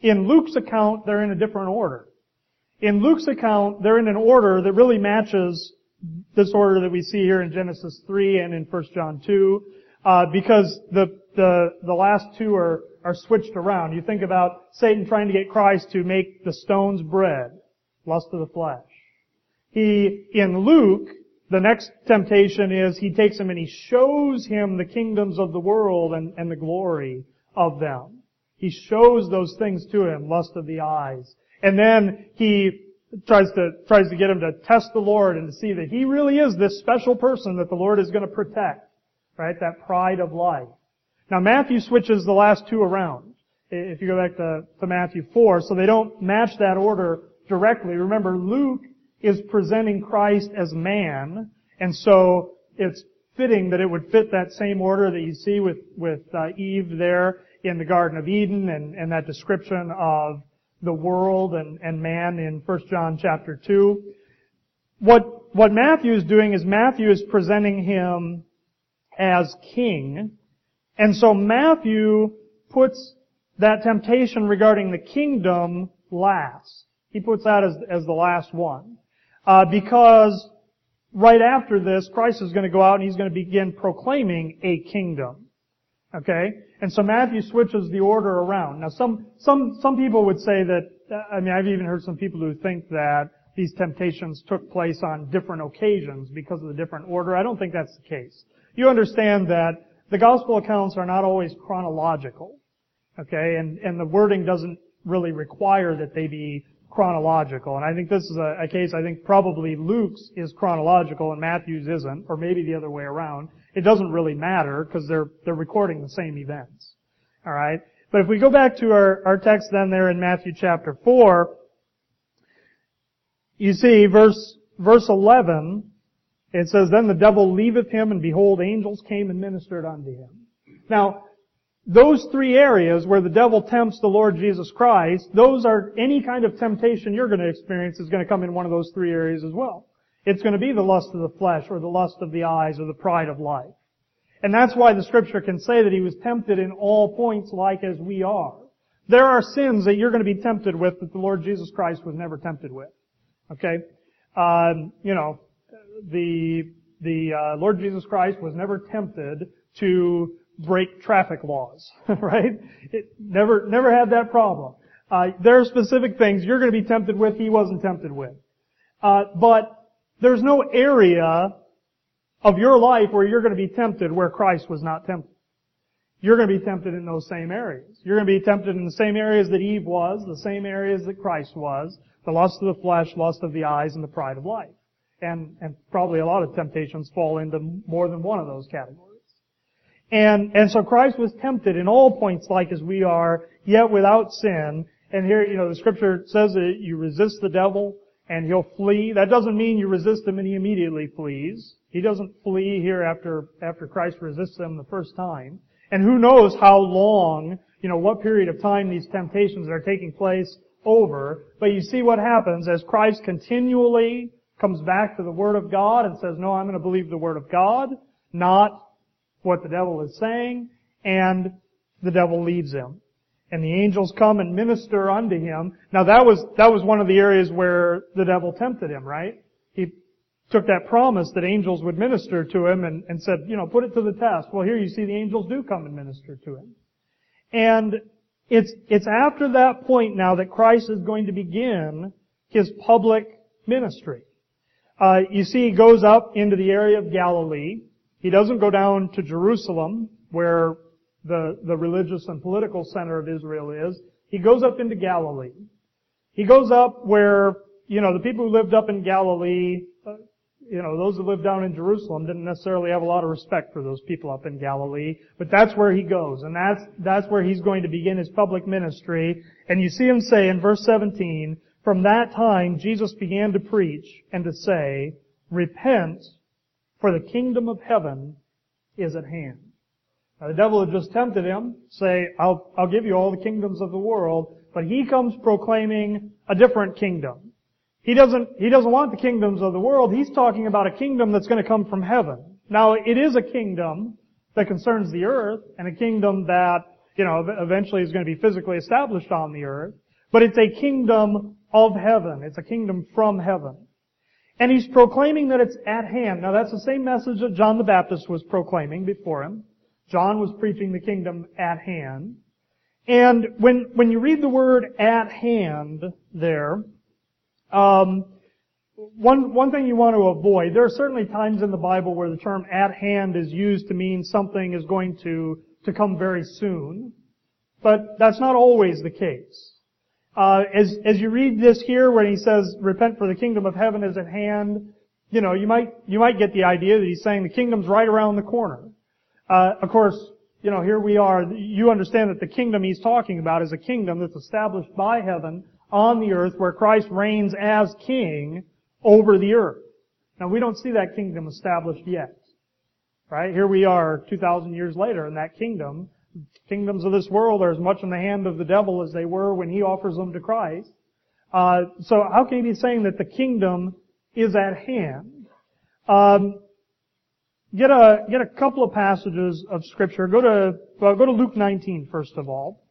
in 0.00 0.28
Luke's 0.28 0.56
account, 0.56 1.06
they're 1.06 1.22
in 1.22 1.30
a 1.30 1.36
different 1.36 1.68
order. 1.68 2.06
In 2.80 3.02
Luke's 3.02 3.26
account, 3.26 3.82
they're 3.82 3.98
in 3.98 4.08
an 4.08 4.16
order 4.16 4.60
that 4.62 4.72
really 4.72 4.98
matches 4.98 5.72
this 6.34 6.52
order 6.54 6.80
that 6.80 6.90
we 6.90 7.00
see 7.00 7.22
here 7.22 7.40
in 7.42 7.52
Genesis 7.52 8.02
3 8.06 8.40
and 8.40 8.54
in 8.54 8.64
1 8.64 8.84
John 8.94 9.20
2, 9.24 9.64
uh, 10.04 10.26
because 10.32 10.78
the, 10.92 11.18
the, 11.34 11.70
the 11.82 11.94
last 11.94 12.26
two 12.36 12.54
are, 12.54 12.84
are 13.02 13.14
switched 13.14 13.56
around. 13.56 13.94
You 13.94 14.02
think 14.02 14.22
about 14.22 14.66
Satan 14.72 15.06
trying 15.06 15.28
to 15.28 15.32
get 15.32 15.50
Christ 15.50 15.90
to 15.92 16.04
make 16.04 16.44
the 16.44 16.52
stones 16.52 17.00
bread, 17.02 17.52
lust 18.04 18.28
of 18.32 18.40
the 18.40 18.52
flesh. 18.52 18.84
He, 19.70 20.26
in 20.32 20.58
Luke, 20.58 21.08
the 21.50 21.60
next 21.60 21.90
temptation 22.06 22.72
is 22.72 22.98
he 22.98 23.12
takes 23.12 23.38
him 23.38 23.50
and 23.50 23.58
he 23.58 23.66
shows 23.66 24.46
him 24.46 24.76
the 24.76 24.84
kingdoms 24.84 25.38
of 25.38 25.52
the 25.52 25.60
world 25.60 26.12
and, 26.12 26.34
and 26.36 26.50
the 26.50 26.56
glory 26.56 27.24
of 27.54 27.80
them. 27.80 28.22
He 28.56 28.70
shows 28.70 29.28
those 29.30 29.54
things 29.58 29.86
to 29.92 30.06
him, 30.06 30.28
lust 30.28 30.52
of 30.56 30.66
the 30.66 30.80
eyes. 30.80 31.34
And 31.62 31.78
then 31.78 32.26
he 32.34 32.86
tries 33.26 33.50
to, 33.52 33.70
tries 33.88 34.08
to 34.10 34.16
get 34.16 34.30
him 34.30 34.40
to 34.40 34.52
test 34.64 34.90
the 34.92 35.00
Lord 35.00 35.36
and 35.36 35.46
to 35.46 35.52
see 35.52 35.72
that 35.72 35.88
he 35.88 36.04
really 36.04 36.38
is 36.38 36.56
this 36.56 36.78
special 36.78 37.14
person 37.14 37.56
that 37.56 37.68
the 37.68 37.74
Lord 37.74 37.98
is 37.98 38.10
going 38.10 38.26
to 38.26 38.34
protect. 38.34 38.88
Right? 39.36 39.58
That 39.60 39.86
pride 39.86 40.20
of 40.20 40.32
life. 40.32 40.68
Now 41.30 41.40
Matthew 41.40 41.80
switches 41.80 42.24
the 42.24 42.32
last 42.32 42.66
two 42.68 42.82
around. 42.82 43.34
If 43.70 44.00
you 44.00 44.06
go 44.06 44.16
back 44.16 44.36
to, 44.36 44.62
to 44.80 44.86
Matthew 44.86 45.26
4, 45.34 45.60
so 45.62 45.74
they 45.74 45.86
don't 45.86 46.22
match 46.22 46.50
that 46.58 46.76
order 46.76 47.22
directly. 47.48 47.94
Remember, 47.94 48.36
Luke 48.36 48.82
is 49.20 49.40
presenting 49.48 50.00
Christ 50.00 50.50
as 50.56 50.72
man, 50.72 51.50
and 51.80 51.94
so 51.94 52.52
it's 52.76 53.02
fitting 53.36 53.70
that 53.70 53.80
it 53.80 53.90
would 53.90 54.10
fit 54.10 54.30
that 54.30 54.52
same 54.52 54.80
order 54.80 55.10
that 55.10 55.20
you 55.20 55.34
see 55.34 55.60
with, 55.60 55.78
with 55.96 56.20
uh, 56.32 56.48
Eve 56.56 56.96
there 56.96 57.40
in 57.64 57.76
the 57.78 57.84
Garden 57.84 58.16
of 58.18 58.28
Eden 58.28 58.68
and, 58.68 58.94
and 58.94 59.10
that 59.12 59.26
description 59.26 59.92
of 59.98 60.42
the 60.82 60.92
world 60.92 61.54
and, 61.54 61.78
and 61.82 62.02
man 62.02 62.38
in 62.38 62.62
1 62.64 62.80
John 62.90 63.18
chapter 63.20 63.60
2. 63.66 64.02
What, 64.98 65.54
what 65.54 65.72
Matthew 65.72 66.14
is 66.14 66.24
doing 66.24 66.54
is 66.54 66.64
Matthew 66.64 67.10
is 67.10 67.22
presenting 67.28 67.84
him 67.84 68.44
as 69.18 69.54
king. 69.74 70.32
And 70.98 71.14
so 71.16 71.34
Matthew 71.34 72.32
puts 72.70 73.14
that 73.58 73.82
temptation 73.82 74.46
regarding 74.46 74.90
the 74.90 74.98
kingdom 74.98 75.90
last. 76.10 76.84
He 77.10 77.20
puts 77.20 77.44
that 77.44 77.64
as, 77.64 77.74
as 77.90 78.04
the 78.04 78.12
last 78.12 78.52
one. 78.52 78.98
Uh, 79.46 79.64
because 79.64 80.48
right 81.12 81.40
after 81.40 81.80
this, 81.80 82.10
Christ 82.12 82.42
is 82.42 82.52
going 82.52 82.64
to 82.64 82.70
go 82.70 82.82
out 82.82 82.96
and 82.96 83.04
he's 83.04 83.16
going 83.16 83.30
to 83.30 83.34
begin 83.34 83.72
proclaiming 83.72 84.58
a 84.62 84.80
kingdom. 84.90 85.46
Okay? 86.14 86.50
And 86.80 86.92
so 86.92 87.02
Matthew 87.02 87.42
switches 87.42 87.90
the 87.90 88.00
order 88.00 88.28
around. 88.28 88.80
Now 88.80 88.88
some, 88.88 89.26
some, 89.38 89.78
some 89.80 89.96
people 89.96 90.24
would 90.26 90.38
say 90.38 90.62
that, 90.64 90.90
I 91.32 91.40
mean, 91.40 91.52
I've 91.52 91.66
even 91.66 91.86
heard 91.86 92.02
some 92.02 92.16
people 92.16 92.40
who 92.40 92.54
think 92.54 92.88
that 92.90 93.30
these 93.56 93.72
temptations 93.74 94.42
took 94.46 94.70
place 94.70 95.00
on 95.02 95.30
different 95.30 95.62
occasions 95.62 96.28
because 96.28 96.60
of 96.60 96.68
the 96.68 96.74
different 96.74 97.06
order. 97.08 97.34
I 97.34 97.42
don't 97.42 97.58
think 97.58 97.72
that's 97.72 97.96
the 97.96 98.08
case. 98.08 98.44
You 98.74 98.88
understand 98.88 99.48
that 99.48 99.72
the 100.10 100.18
gospel 100.18 100.58
accounts 100.58 100.96
are 100.96 101.06
not 101.06 101.24
always 101.24 101.54
chronological. 101.66 102.58
Okay? 103.18 103.56
And, 103.58 103.78
and 103.78 103.98
the 103.98 104.04
wording 104.04 104.44
doesn't 104.44 104.78
really 105.04 105.32
require 105.32 105.96
that 105.96 106.14
they 106.14 106.26
be 106.26 106.64
chronological. 106.90 107.76
And 107.76 107.84
I 107.84 107.94
think 107.94 108.08
this 108.08 108.24
is 108.24 108.36
a, 108.36 108.64
a, 108.64 108.68
case, 108.68 108.92
I 108.94 109.02
think 109.02 109.24
probably 109.24 109.76
Luke's 109.76 110.30
is 110.36 110.52
chronological 110.56 111.32
and 111.32 111.40
Matthew's 111.40 111.86
isn't, 111.86 112.24
or 112.28 112.36
maybe 112.36 112.64
the 112.64 112.74
other 112.74 112.90
way 112.90 113.04
around. 113.04 113.48
It 113.76 113.84
doesn't 113.84 114.10
really 114.10 114.34
matter 114.34 114.84
because 114.84 115.06
they're, 115.06 115.26
they're 115.44 115.54
recording 115.54 116.00
the 116.00 116.08
same 116.08 116.38
events. 116.38 116.94
Alright? 117.46 117.80
But 118.10 118.22
if 118.22 118.26
we 118.26 118.38
go 118.38 118.50
back 118.50 118.78
to 118.78 118.90
our, 118.90 119.22
our 119.26 119.36
text 119.36 119.68
then 119.70 119.90
there 119.90 120.10
in 120.10 120.18
Matthew 120.18 120.54
chapter 120.56 120.96
4, 121.04 121.54
you 123.58 123.74
see 123.74 124.06
verse, 124.06 124.56
verse 124.78 125.10
11, 125.10 125.90
It 126.54 126.68
says, 126.68 126.88
Then 126.90 127.06
the 127.06 127.14
devil 127.14 127.52
leaveth 127.52 127.90
him, 127.90 128.12
and 128.12 128.22
behold, 128.22 128.62
angels 128.62 129.02
came 129.06 129.28
and 129.28 129.38
ministered 129.38 129.84
unto 129.84 130.10
him. 130.10 130.46
Now, 130.88 131.24
those 131.86 132.26
three 132.32 132.56
areas 132.56 133.06
where 133.06 133.20
the 133.20 133.28
devil 133.28 133.62
tempts 133.62 134.00
the 134.00 134.08
Lord 134.08 134.36
Jesus 134.36 134.72
Christ, 134.74 135.28
those 135.34 135.66
are 135.66 135.92
any 135.98 136.22
kind 136.22 136.46
of 136.46 136.58
temptation 136.58 137.12
you're 137.12 137.28
going 137.28 137.40
to 137.40 137.48
experience 137.48 138.00
is 138.00 138.08
going 138.08 138.24
to 138.24 138.28
come 138.28 138.42
in 138.42 138.54
one 138.54 138.64
of 138.64 138.70
those 138.70 138.90
three 138.94 139.10
areas 139.10 139.44
as 139.44 139.52
well. 139.52 139.86
It's 140.26 140.42
going 140.42 140.54
to 140.54 140.58
be 140.58 140.72
the 140.72 140.82
lust 140.82 141.10
of 141.14 141.20
the 141.20 141.38
flesh 141.38 141.66
or 141.70 141.78
the 141.78 141.86
lust 141.86 142.16
of 142.20 142.32
the 142.32 142.44
eyes 142.44 142.80
or 142.80 142.86
the 142.86 142.94
pride 142.94 143.28
of 143.28 143.38
life. 143.38 143.72
And 144.42 144.52
that's 144.52 144.74
why 144.74 144.92
the 144.92 145.02
scripture 145.02 145.40
can 145.40 145.58
say 145.58 145.82
that 145.82 145.92
he 145.92 146.00
was 146.00 146.14
tempted 146.22 146.58
in 146.58 146.72
all 146.72 147.16
points 147.16 147.52
like 147.52 147.84
as 147.84 147.98
we 147.98 148.22
are. 148.22 148.56
There 149.08 149.24
are 149.24 149.40
sins 149.40 149.84
that 149.84 149.96
you're 149.96 150.10
going 150.10 150.24
to 150.24 150.34
be 150.34 150.42
tempted 150.42 150.74
with 150.74 150.98
that 151.00 151.12
the 151.12 151.18
Lord 151.18 151.44
Jesus 151.44 151.70
Christ 151.74 152.04
was 152.04 152.16
never 152.16 152.36
tempted 152.38 152.72
with. 152.72 152.88
Okay? 153.52 153.78
Um, 154.36 154.92
you 155.04 155.14
know, 155.14 155.38
the, 156.10 156.72
the 157.00 157.32
uh, 157.32 157.56
Lord 157.56 157.78
Jesus 157.78 158.04
Christ 158.04 158.40
was 158.40 158.52
never 158.54 158.84
tempted 158.90 159.48
to 159.78 160.34
break 160.58 161.02
traffic 161.02 161.44
laws, 161.44 161.88
right? 162.08 162.58
It 162.92 163.14
never, 163.20 163.66
never 163.68 163.94
had 163.96 164.10
that 164.10 164.32
problem. 164.32 164.74
Uh, 165.08 165.28
there 165.40 165.60
are 165.60 165.64
specific 165.64 166.18
things 166.18 166.44
you're 166.44 166.58
going 166.58 166.72
to 166.72 166.82
be 166.82 166.86
tempted 166.86 167.16
with, 167.16 167.38
he 167.38 167.48
wasn't 167.48 167.80
tempted 167.80 168.10
with. 168.10 168.34
Uh, 169.02 169.24
but 169.36 169.75
there's 170.20 170.42
no 170.42 170.62
area 170.62 171.54
of 172.42 172.58
your 172.58 172.78
life 172.78 173.08
where 173.10 173.26
you're 173.26 173.42
going 173.42 173.56
to 173.56 173.56
be 173.56 173.68
tempted 173.68 174.12
where 174.12 174.30
Christ 174.30 174.70
was 174.70 174.82
not 174.82 175.06
tempted. 175.06 175.30
You're 176.20 176.36
going 176.36 176.48
to 176.48 176.58
be 176.58 176.64
tempted 176.64 176.94
in 176.94 177.04
those 177.04 177.28
same 177.28 177.50
areas. 177.50 177.98
You're 178.02 178.16
going 178.16 178.26
to 178.26 178.38
be 178.38 178.44
tempted 178.44 178.74
in 178.74 178.84
the 178.84 178.92
same 178.92 179.16
areas 179.16 179.48
that 179.50 179.60
Eve 179.60 179.84
was, 179.84 180.24
the 180.26 180.38
same 180.38 180.64
areas 180.64 181.04
that 181.06 181.20
Christ 181.20 181.54
was, 181.54 181.98
the 182.24 182.32
lust 182.32 182.58
of 182.62 182.74
the 182.74 182.80
flesh, 182.80 183.08
lust 183.16 183.40
of 183.42 183.52
the 183.52 183.64
eyes, 183.64 183.94
and 183.94 184.02
the 184.02 184.08
pride 184.08 184.38
of 184.38 184.44
life. 184.44 184.70
And, 185.20 185.56
and 185.60 185.76
probably 185.90 186.20
a 186.20 186.26
lot 186.26 186.42
of 186.42 186.54
temptations 186.54 187.10
fall 187.14 187.38
into 187.38 187.58
more 187.86 188.08
than 188.08 188.22
one 188.22 188.38
of 188.38 188.46
those 188.46 188.66
categories. 188.70 189.06
And, 190.10 190.54
and 190.54 190.70
so 190.70 190.82
Christ 190.82 191.18
was 191.18 191.32
tempted 191.42 191.76
in 191.76 191.88
all 191.88 192.18
points 192.18 192.46
like 192.48 192.70
as 192.72 192.82
we 192.82 193.02
are, 193.02 193.48
yet 193.64 193.90
without 193.90 194.32
sin. 194.32 194.86
And 195.12 195.26
here, 195.26 195.44
you 195.44 195.56
know, 195.56 195.68
the 195.68 195.74
scripture 195.74 196.24
says 196.26 196.52
that 196.52 196.76
you 196.80 196.96
resist 196.96 197.36
the 197.40 197.48
devil 197.48 197.96
and 198.28 198.46
he'll 198.46 198.66
flee. 198.76 199.12
That 199.14 199.30
doesn't 199.30 199.56
mean 199.56 199.78
you 199.78 199.88
resist 199.88 200.26
him 200.26 200.38
and 200.38 200.46
he 200.46 200.54
immediately 200.54 201.08
flees. 201.14 201.74
He 201.90 202.00
doesn't 202.00 202.34
flee 202.42 202.80
here 202.82 203.02
after, 203.02 203.48
after 203.62 203.86
Christ 203.86 204.18
resists 204.20 204.58
him 204.58 204.76
the 204.76 204.84
first 204.84 205.14
time. 205.16 205.60
And 205.90 206.02
who 206.02 206.18
knows 206.18 206.54
how 206.60 206.78
long, 206.78 207.58
you 207.80 207.88
know, 207.88 207.98
what 207.98 208.22
period 208.22 208.48
of 208.48 208.60
time 208.60 208.90
these 208.90 209.06
temptations 209.12 209.68
are 209.68 209.80
taking 209.80 210.12
place 210.12 210.58
over. 210.84 211.44
But 211.60 211.72
you 211.72 211.80
see 211.80 212.02
what 212.02 212.18
happens 212.18 212.68
as 212.68 212.82
Christ 212.86 213.22
continually 213.24 214.32
comes 214.60 214.80
back 214.80 215.16
to 215.16 215.22
the 215.22 215.30
Word 215.30 215.54
of 215.54 215.70
God 215.70 216.06
and 216.06 216.18
says, 216.18 216.36
no, 216.38 216.52
I'm 216.52 216.66
going 216.66 216.74
to 216.74 216.82
believe 216.82 217.10
the 217.10 217.18
Word 217.18 217.36
of 217.36 217.50
God, 217.50 217.90
not 218.32 218.82
what 219.42 219.62
the 219.62 219.68
devil 219.68 220.02
is 220.02 220.16
saying, 220.18 220.70
and 221.04 221.52
the 222.02 222.10
devil 222.10 222.42
leaves 222.42 222.72
him. 222.72 223.00
And 223.50 223.62
the 223.62 223.72
angels 223.72 224.12
come 224.18 224.40
and 224.40 224.54
minister 224.54 225.10
unto 225.10 225.38
him. 225.38 225.72
Now 225.92 226.04
that 226.04 226.26
was, 226.26 226.44
that 226.56 226.72
was 226.72 226.82
one 226.82 227.00
of 227.00 227.06
the 227.06 227.18
areas 227.18 227.50
where 227.50 228.02
the 228.16 228.24
devil 228.24 228.52
tempted 228.52 228.90
him, 228.90 229.04
right? 229.04 229.40
He 229.72 229.92
took 230.50 230.66
that 230.66 230.86
promise 230.88 231.30
that 231.34 231.44
angels 231.44 231.82
would 231.82 231.96
minister 231.96 232.44
to 232.44 232.66
him 232.66 232.84
and, 232.84 233.04
and 233.08 233.22
said, 233.22 233.40
you 233.46 233.56
know, 233.56 233.66
put 233.66 233.84
it 233.84 233.94
to 233.94 234.02
the 234.02 234.12
test. 234.12 234.48
Well, 234.52 234.64
here 234.64 234.76
you 234.76 234.88
see 234.88 235.04
the 235.04 235.14
angels 235.14 235.46
do 235.48 235.62
come 235.62 235.86
and 235.86 235.94
minister 235.94 236.36
to 236.44 236.56
him. 236.56 236.74
And 237.52 237.94
it's, 238.48 238.72
it's 238.88 239.06
after 239.06 239.52
that 239.52 239.86
point 239.86 240.16
now 240.16 240.34
that 240.36 240.50
Christ 240.50 240.90
is 240.90 241.00
going 241.00 241.26
to 241.26 241.32
begin 241.32 242.12
his 242.48 242.70
public 242.84 243.28
ministry. 243.66 244.22
Uh, 244.98 245.20
you 245.30 245.44
see, 245.44 245.70
he 245.70 245.72
goes 245.72 246.02
up 246.02 246.32
into 246.36 246.56
the 246.56 246.70
area 246.70 246.98
of 246.98 247.12
Galilee. 247.12 247.82
He 248.20 248.30
doesn't 248.30 248.58
go 248.58 248.70
down 248.70 249.10
to 249.12 249.22
Jerusalem, 249.22 250.08
where 250.30 250.76
the, 251.26 251.58
the 251.64 251.76
religious 251.76 252.26
and 252.28 252.42
political 252.42 252.84
center 252.84 253.18
of 253.18 253.28
Israel 253.28 253.70
is. 253.70 254.00
He 254.28 254.38
goes 254.38 254.62
up 254.62 254.80
into 254.80 254.96
Galilee. 254.96 255.52
He 256.32 256.44
goes 256.44 256.70
up 256.70 257.04
where, 257.04 257.56
you 257.88 258.00
know, 258.00 258.12
the 258.12 258.20
people 258.20 258.46
who 258.46 258.52
lived 258.52 258.74
up 258.74 258.88
in 258.88 259.02
Galilee, 259.02 259.82
uh, 260.06 260.14
you 260.68 260.82
know, 260.82 260.96
those 260.96 261.16
who 261.16 261.22
lived 261.22 261.44
down 261.44 261.64
in 261.64 261.74
Jerusalem 261.74 262.26
didn't 262.26 262.44
necessarily 262.44 262.90
have 262.90 263.02
a 263.02 263.06
lot 263.06 263.24
of 263.24 263.30
respect 263.30 263.72
for 263.72 263.82
those 263.82 264.00
people 264.02 264.30
up 264.30 264.46
in 264.46 264.58
Galilee, 264.58 265.16
but 265.38 265.50
that's 265.50 265.74
where 265.76 265.94
he 265.94 266.02
goes, 266.02 266.42
and 266.42 266.54
that's, 266.54 266.82
that's 266.98 267.26
where 267.28 267.42
he's 267.42 267.60
going 267.60 267.82
to 267.82 267.88
begin 267.88 268.18
his 268.18 268.28
public 268.28 268.66
ministry. 268.66 269.44
And 269.68 269.80
you 269.80 269.88
see 269.88 270.04
him 270.04 270.20
say 270.20 270.48
in 270.48 270.60
verse 270.60 270.84
17, 270.84 271.56
from 271.84 272.02
that 272.02 272.32
time 272.34 272.78
Jesus 272.78 273.12
began 273.12 273.52
to 273.52 273.60
preach 273.60 274.06
and 274.32 274.44
to 274.44 274.52
say, 274.52 275.14
repent 275.50 276.24
for 277.00 277.12
the 277.12 277.24
kingdom 277.24 277.68
of 277.68 277.80
heaven 277.80 278.36
is 278.96 279.14
at 279.14 279.24
hand. 279.24 279.65
Now 280.40 280.48
the 280.48 280.54
devil 280.54 280.84
had 280.84 280.92
just 280.92 281.12
tempted 281.12 281.44
him, 281.44 281.76
say, 281.90 282.28
I'll, 282.38 282.72
I'll 282.76 282.86
give 282.86 283.04
you 283.04 283.14
all 283.14 283.30
the 283.30 283.42
kingdoms 283.42 283.80
of 283.80 283.90
the 283.90 283.98
world, 283.98 284.56
but 284.74 284.84
he 284.84 285.06
comes 285.06 285.34
proclaiming 285.42 286.32
a 286.48 286.54
different 286.54 286.96
kingdom. 286.96 287.52
He 288.02 288.14
doesn't, 288.14 288.48
he 288.58 288.68
doesn't 288.68 288.90
want 288.90 289.10
the 289.10 289.16
kingdoms 289.16 289.62
of 289.62 289.72
the 289.72 289.80
world, 289.80 290.14
he's 290.14 290.30
talking 290.30 290.66
about 290.66 290.86
a 290.86 290.92
kingdom 290.92 291.32
that's 291.32 291.46
going 291.46 291.62
to 291.62 291.68
come 291.68 291.86
from 291.86 292.02
heaven. 292.02 292.58
Now 292.68 292.94
it 292.94 293.16
is 293.18 293.34
a 293.34 293.42
kingdom 293.42 294.18
that 294.54 294.66
concerns 294.66 295.10
the 295.12 295.24
earth, 295.24 295.60
and 295.78 295.86
a 295.86 295.92
kingdom 295.92 296.46
that, 296.46 296.78
you 297.16 297.24
know, 297.24 297.44
eventually 297.60 298.02
is 298.02 298.12
going 298.12 298.24
to 298.24 298.34
be 298.34 298.40
physically 298.40 298.78
established 298.78 299.30
on 299.30 299.52
the 299.52 299.64
earth, 299.64 299.94
but 300.32 300.42
it's 300.42 300.58
a 300.58 300.80
kingdom 300.80 301.56
of 301.72 301.94
heaven. 301.94 302.42
It's 302.42 302.58
a 302.58 302.62
kingdom 302.62 303.06
from 303.14 303.38
heaven. 303.38 303.76
And 304.58 304.72
he's 304.72 304.86
proclaiming 304.88 305.48
that 305.48 305.60
it's 305.60 305.76
at 305.86 306.06
hand. 306.06 306.40
Now 306.40 306.52
that's 306.52 306.70
the 306.70 306.80
same 306.80 307.04
message 307.04 307.40
that 307.40 307.54
John 307.54 307.76
the 307.76 307.84
Baptist 307.84 308.28
was 308.28 308.42
proclaiming 308.44 309.04
before 309.04 309.42
him. 309.42 309.64
John 310.08 310.40
was 310.40 310.52
preaching 310.58 310.92
the 310.92 311.00
kingdom 311.00 311.46
at 311.58 311.78
hand. 311.78 312.36
And 313.08 313.46
when, 313.58 313.86
when 313.94 314.10
you 314.10 314.18
read 314.18 314.42
the 314.42 314.48
word 314.48 314.94
at 314.98 315.30
hand 315.30 316.04
there, 316.32 316.82
um, 317.72 318.24
one, 318.94 319.52
one 319.52 319.70
thing 319.70 319.86
you 319.86 319.96
want 319.96 320.16
to 320.16 320.28
avoid, 320.28 320.74
there 320.74 320.84
are 320.84 320.88
certainly 320.88 321.26
times 321.26 321.62
in 321.62 321.70
the 321.70 321.76
Bible 321.76 322.14
where 322.14 322.30
the 322.30 322.36
term 322.36 322.66
at 322.72 322.94
hand 322.94 323.36
is 323.36 323.52
used 323.52 323.88
to 323.88 323.94
mean 323.94 324.24
something 324.24 324.74
is 324.74 324.84
going 324.86 325.16
to, 325.18 325.62
to 325.84 325.92
come 325.92 326.18
very 326.18 326.42
soon. 326.42 327.12
But 327.82 328.18
that's 328.18 328.40
not 328.40 328.56
always 328.56 329.02
the 329.02 329.10
case. 329.10 329.72
Uh, 330.36 330.64
as, 330.74 330.96
as 331.04 331.18
you 331.18 331.30
read 331.30 331.60
this 331.60 331.80
here 331.80 332.10
when 332.10 332.26
he 332.26 332.36
says, 332.36 332.74
repent 332.80 333.18
for 333.18 333.28
the 333.28 333.34
kingdom 333.34 333.66
of 333.66 333.74
heaven 333.74 334.02
is 334.02 334.16
at 334.16 334.26
hand, 334.26 334.92
you 335.30 335.40
know, 335.40 335.52
you 335.52 335.66
might, 335.66 335.94
you 336.06 336.18
might 336.18 336.38
get 336.38 336.52
the 336.52 336.64
idea 336.64 336.98
that 336.98 337.04
he's 337.04 337.22
saying 337.22 337.42
the 337.42 337.48
kingdom's 337.48 337.86
right 337.86 338.08
around 338.08 338.36
the 338.36 338.42
corner. 338.42 338.88
Uh, 339.48 339.74
of 339.82 339.90
course, 339.90 340.16
you 340.62 340.70
know, 340.70 340.82
here 340.82 340.98
we 340.98 341.16
are, 341.16 341.44
you 341.44 341.90
understand 341.90 342.30
that 342.30 342.40
the 342.40 342.46
kingdom 342.46 342.82
he's 342.82 343.00
talking 343.00 343.38
about 343.38 343.62
is 343.62 343.72
a 343.72 343.78
kingdom 343.78 344.18
that's 344.18 344.34
established 344.34 344.94
by 344.96 345.20
heaven 345.20 345.64
on 345.92 346.20
the 346.20 346.32
earth 346.32 346.54
where 346.56 346.72
Christ 346.72 347.06
reigns 347.10 347.54
as 347.60 347.94
king 348.04 348.64
over 349.04 349.38
the 349.38 349.54
earth. 349.54 349.82
Now 350.40 350.48
we 350.48 350.58
don't 350.58 350.76
see 350.76 350.90
that 350.92 351.14
kingdom 351.14 351.46
established 351.46 352.06
yet. 352.06 352.36
Right? 353.30 353.52
Here 353.52 353.66
we 353.66 353.84
are 353.84 354.24
2,000 354.28 354.74
years 354.74 354.96
later 354.96 355.26
and 355.26 355.36
that 355.36 355.56
kingdom 355.56 356.10
kingdoms 356.68 357.04
of 357.04 357.12
this 357.12 357.28
world 357.30 357.62
are 357.62 357.70
as 357.70 357.78
much 357.78 358.02
in 358.02 358.10
the 358.10 358.16
hand 358.16 358.46
of 358.46 358.58
the 358.58 358.64
devil 358.64 359.02
as 359.02 359.12
they 359.12 359.24
were 359.24 359.54
when 359.54 359.70
he 359.70 359.82
offers 359.82 360.16
them 360.16 360.32
to 360.32 360.40
Christ. 360.40 360.90
Uh, 361.52 361.82
so 362.00 362.24
how 362.30 362.44
can 362.44 362.58
he 362.58 362.70
be 362.70 362.74
saying 362.74 363.04
that 363.04 363.18
the 363.18 363.24
kingdom 363.24 363.94
is 364.34 364.54
at 364.56 364.76
hand? 364.76 365.46
Um, 366.08 366.60
get 367.76 367.90
a 367.90 368.24
get 368.30 368.40
a 368.40 368.46
couple 368.46 368.82
of 368.84 368.92
passages 368.92 369.64
of 369.70 369.84
scripture. 369.84 370.26
Go 370.26 370.40
to 370.40 370.74
well, 371.00 371.14
go 371.14 371.26
to 371.26 371.32
Luke 371.32 371.56
19 371.56 372.08
first 372.10 372.32
of 372.36 372.48
all. 372.48 372.84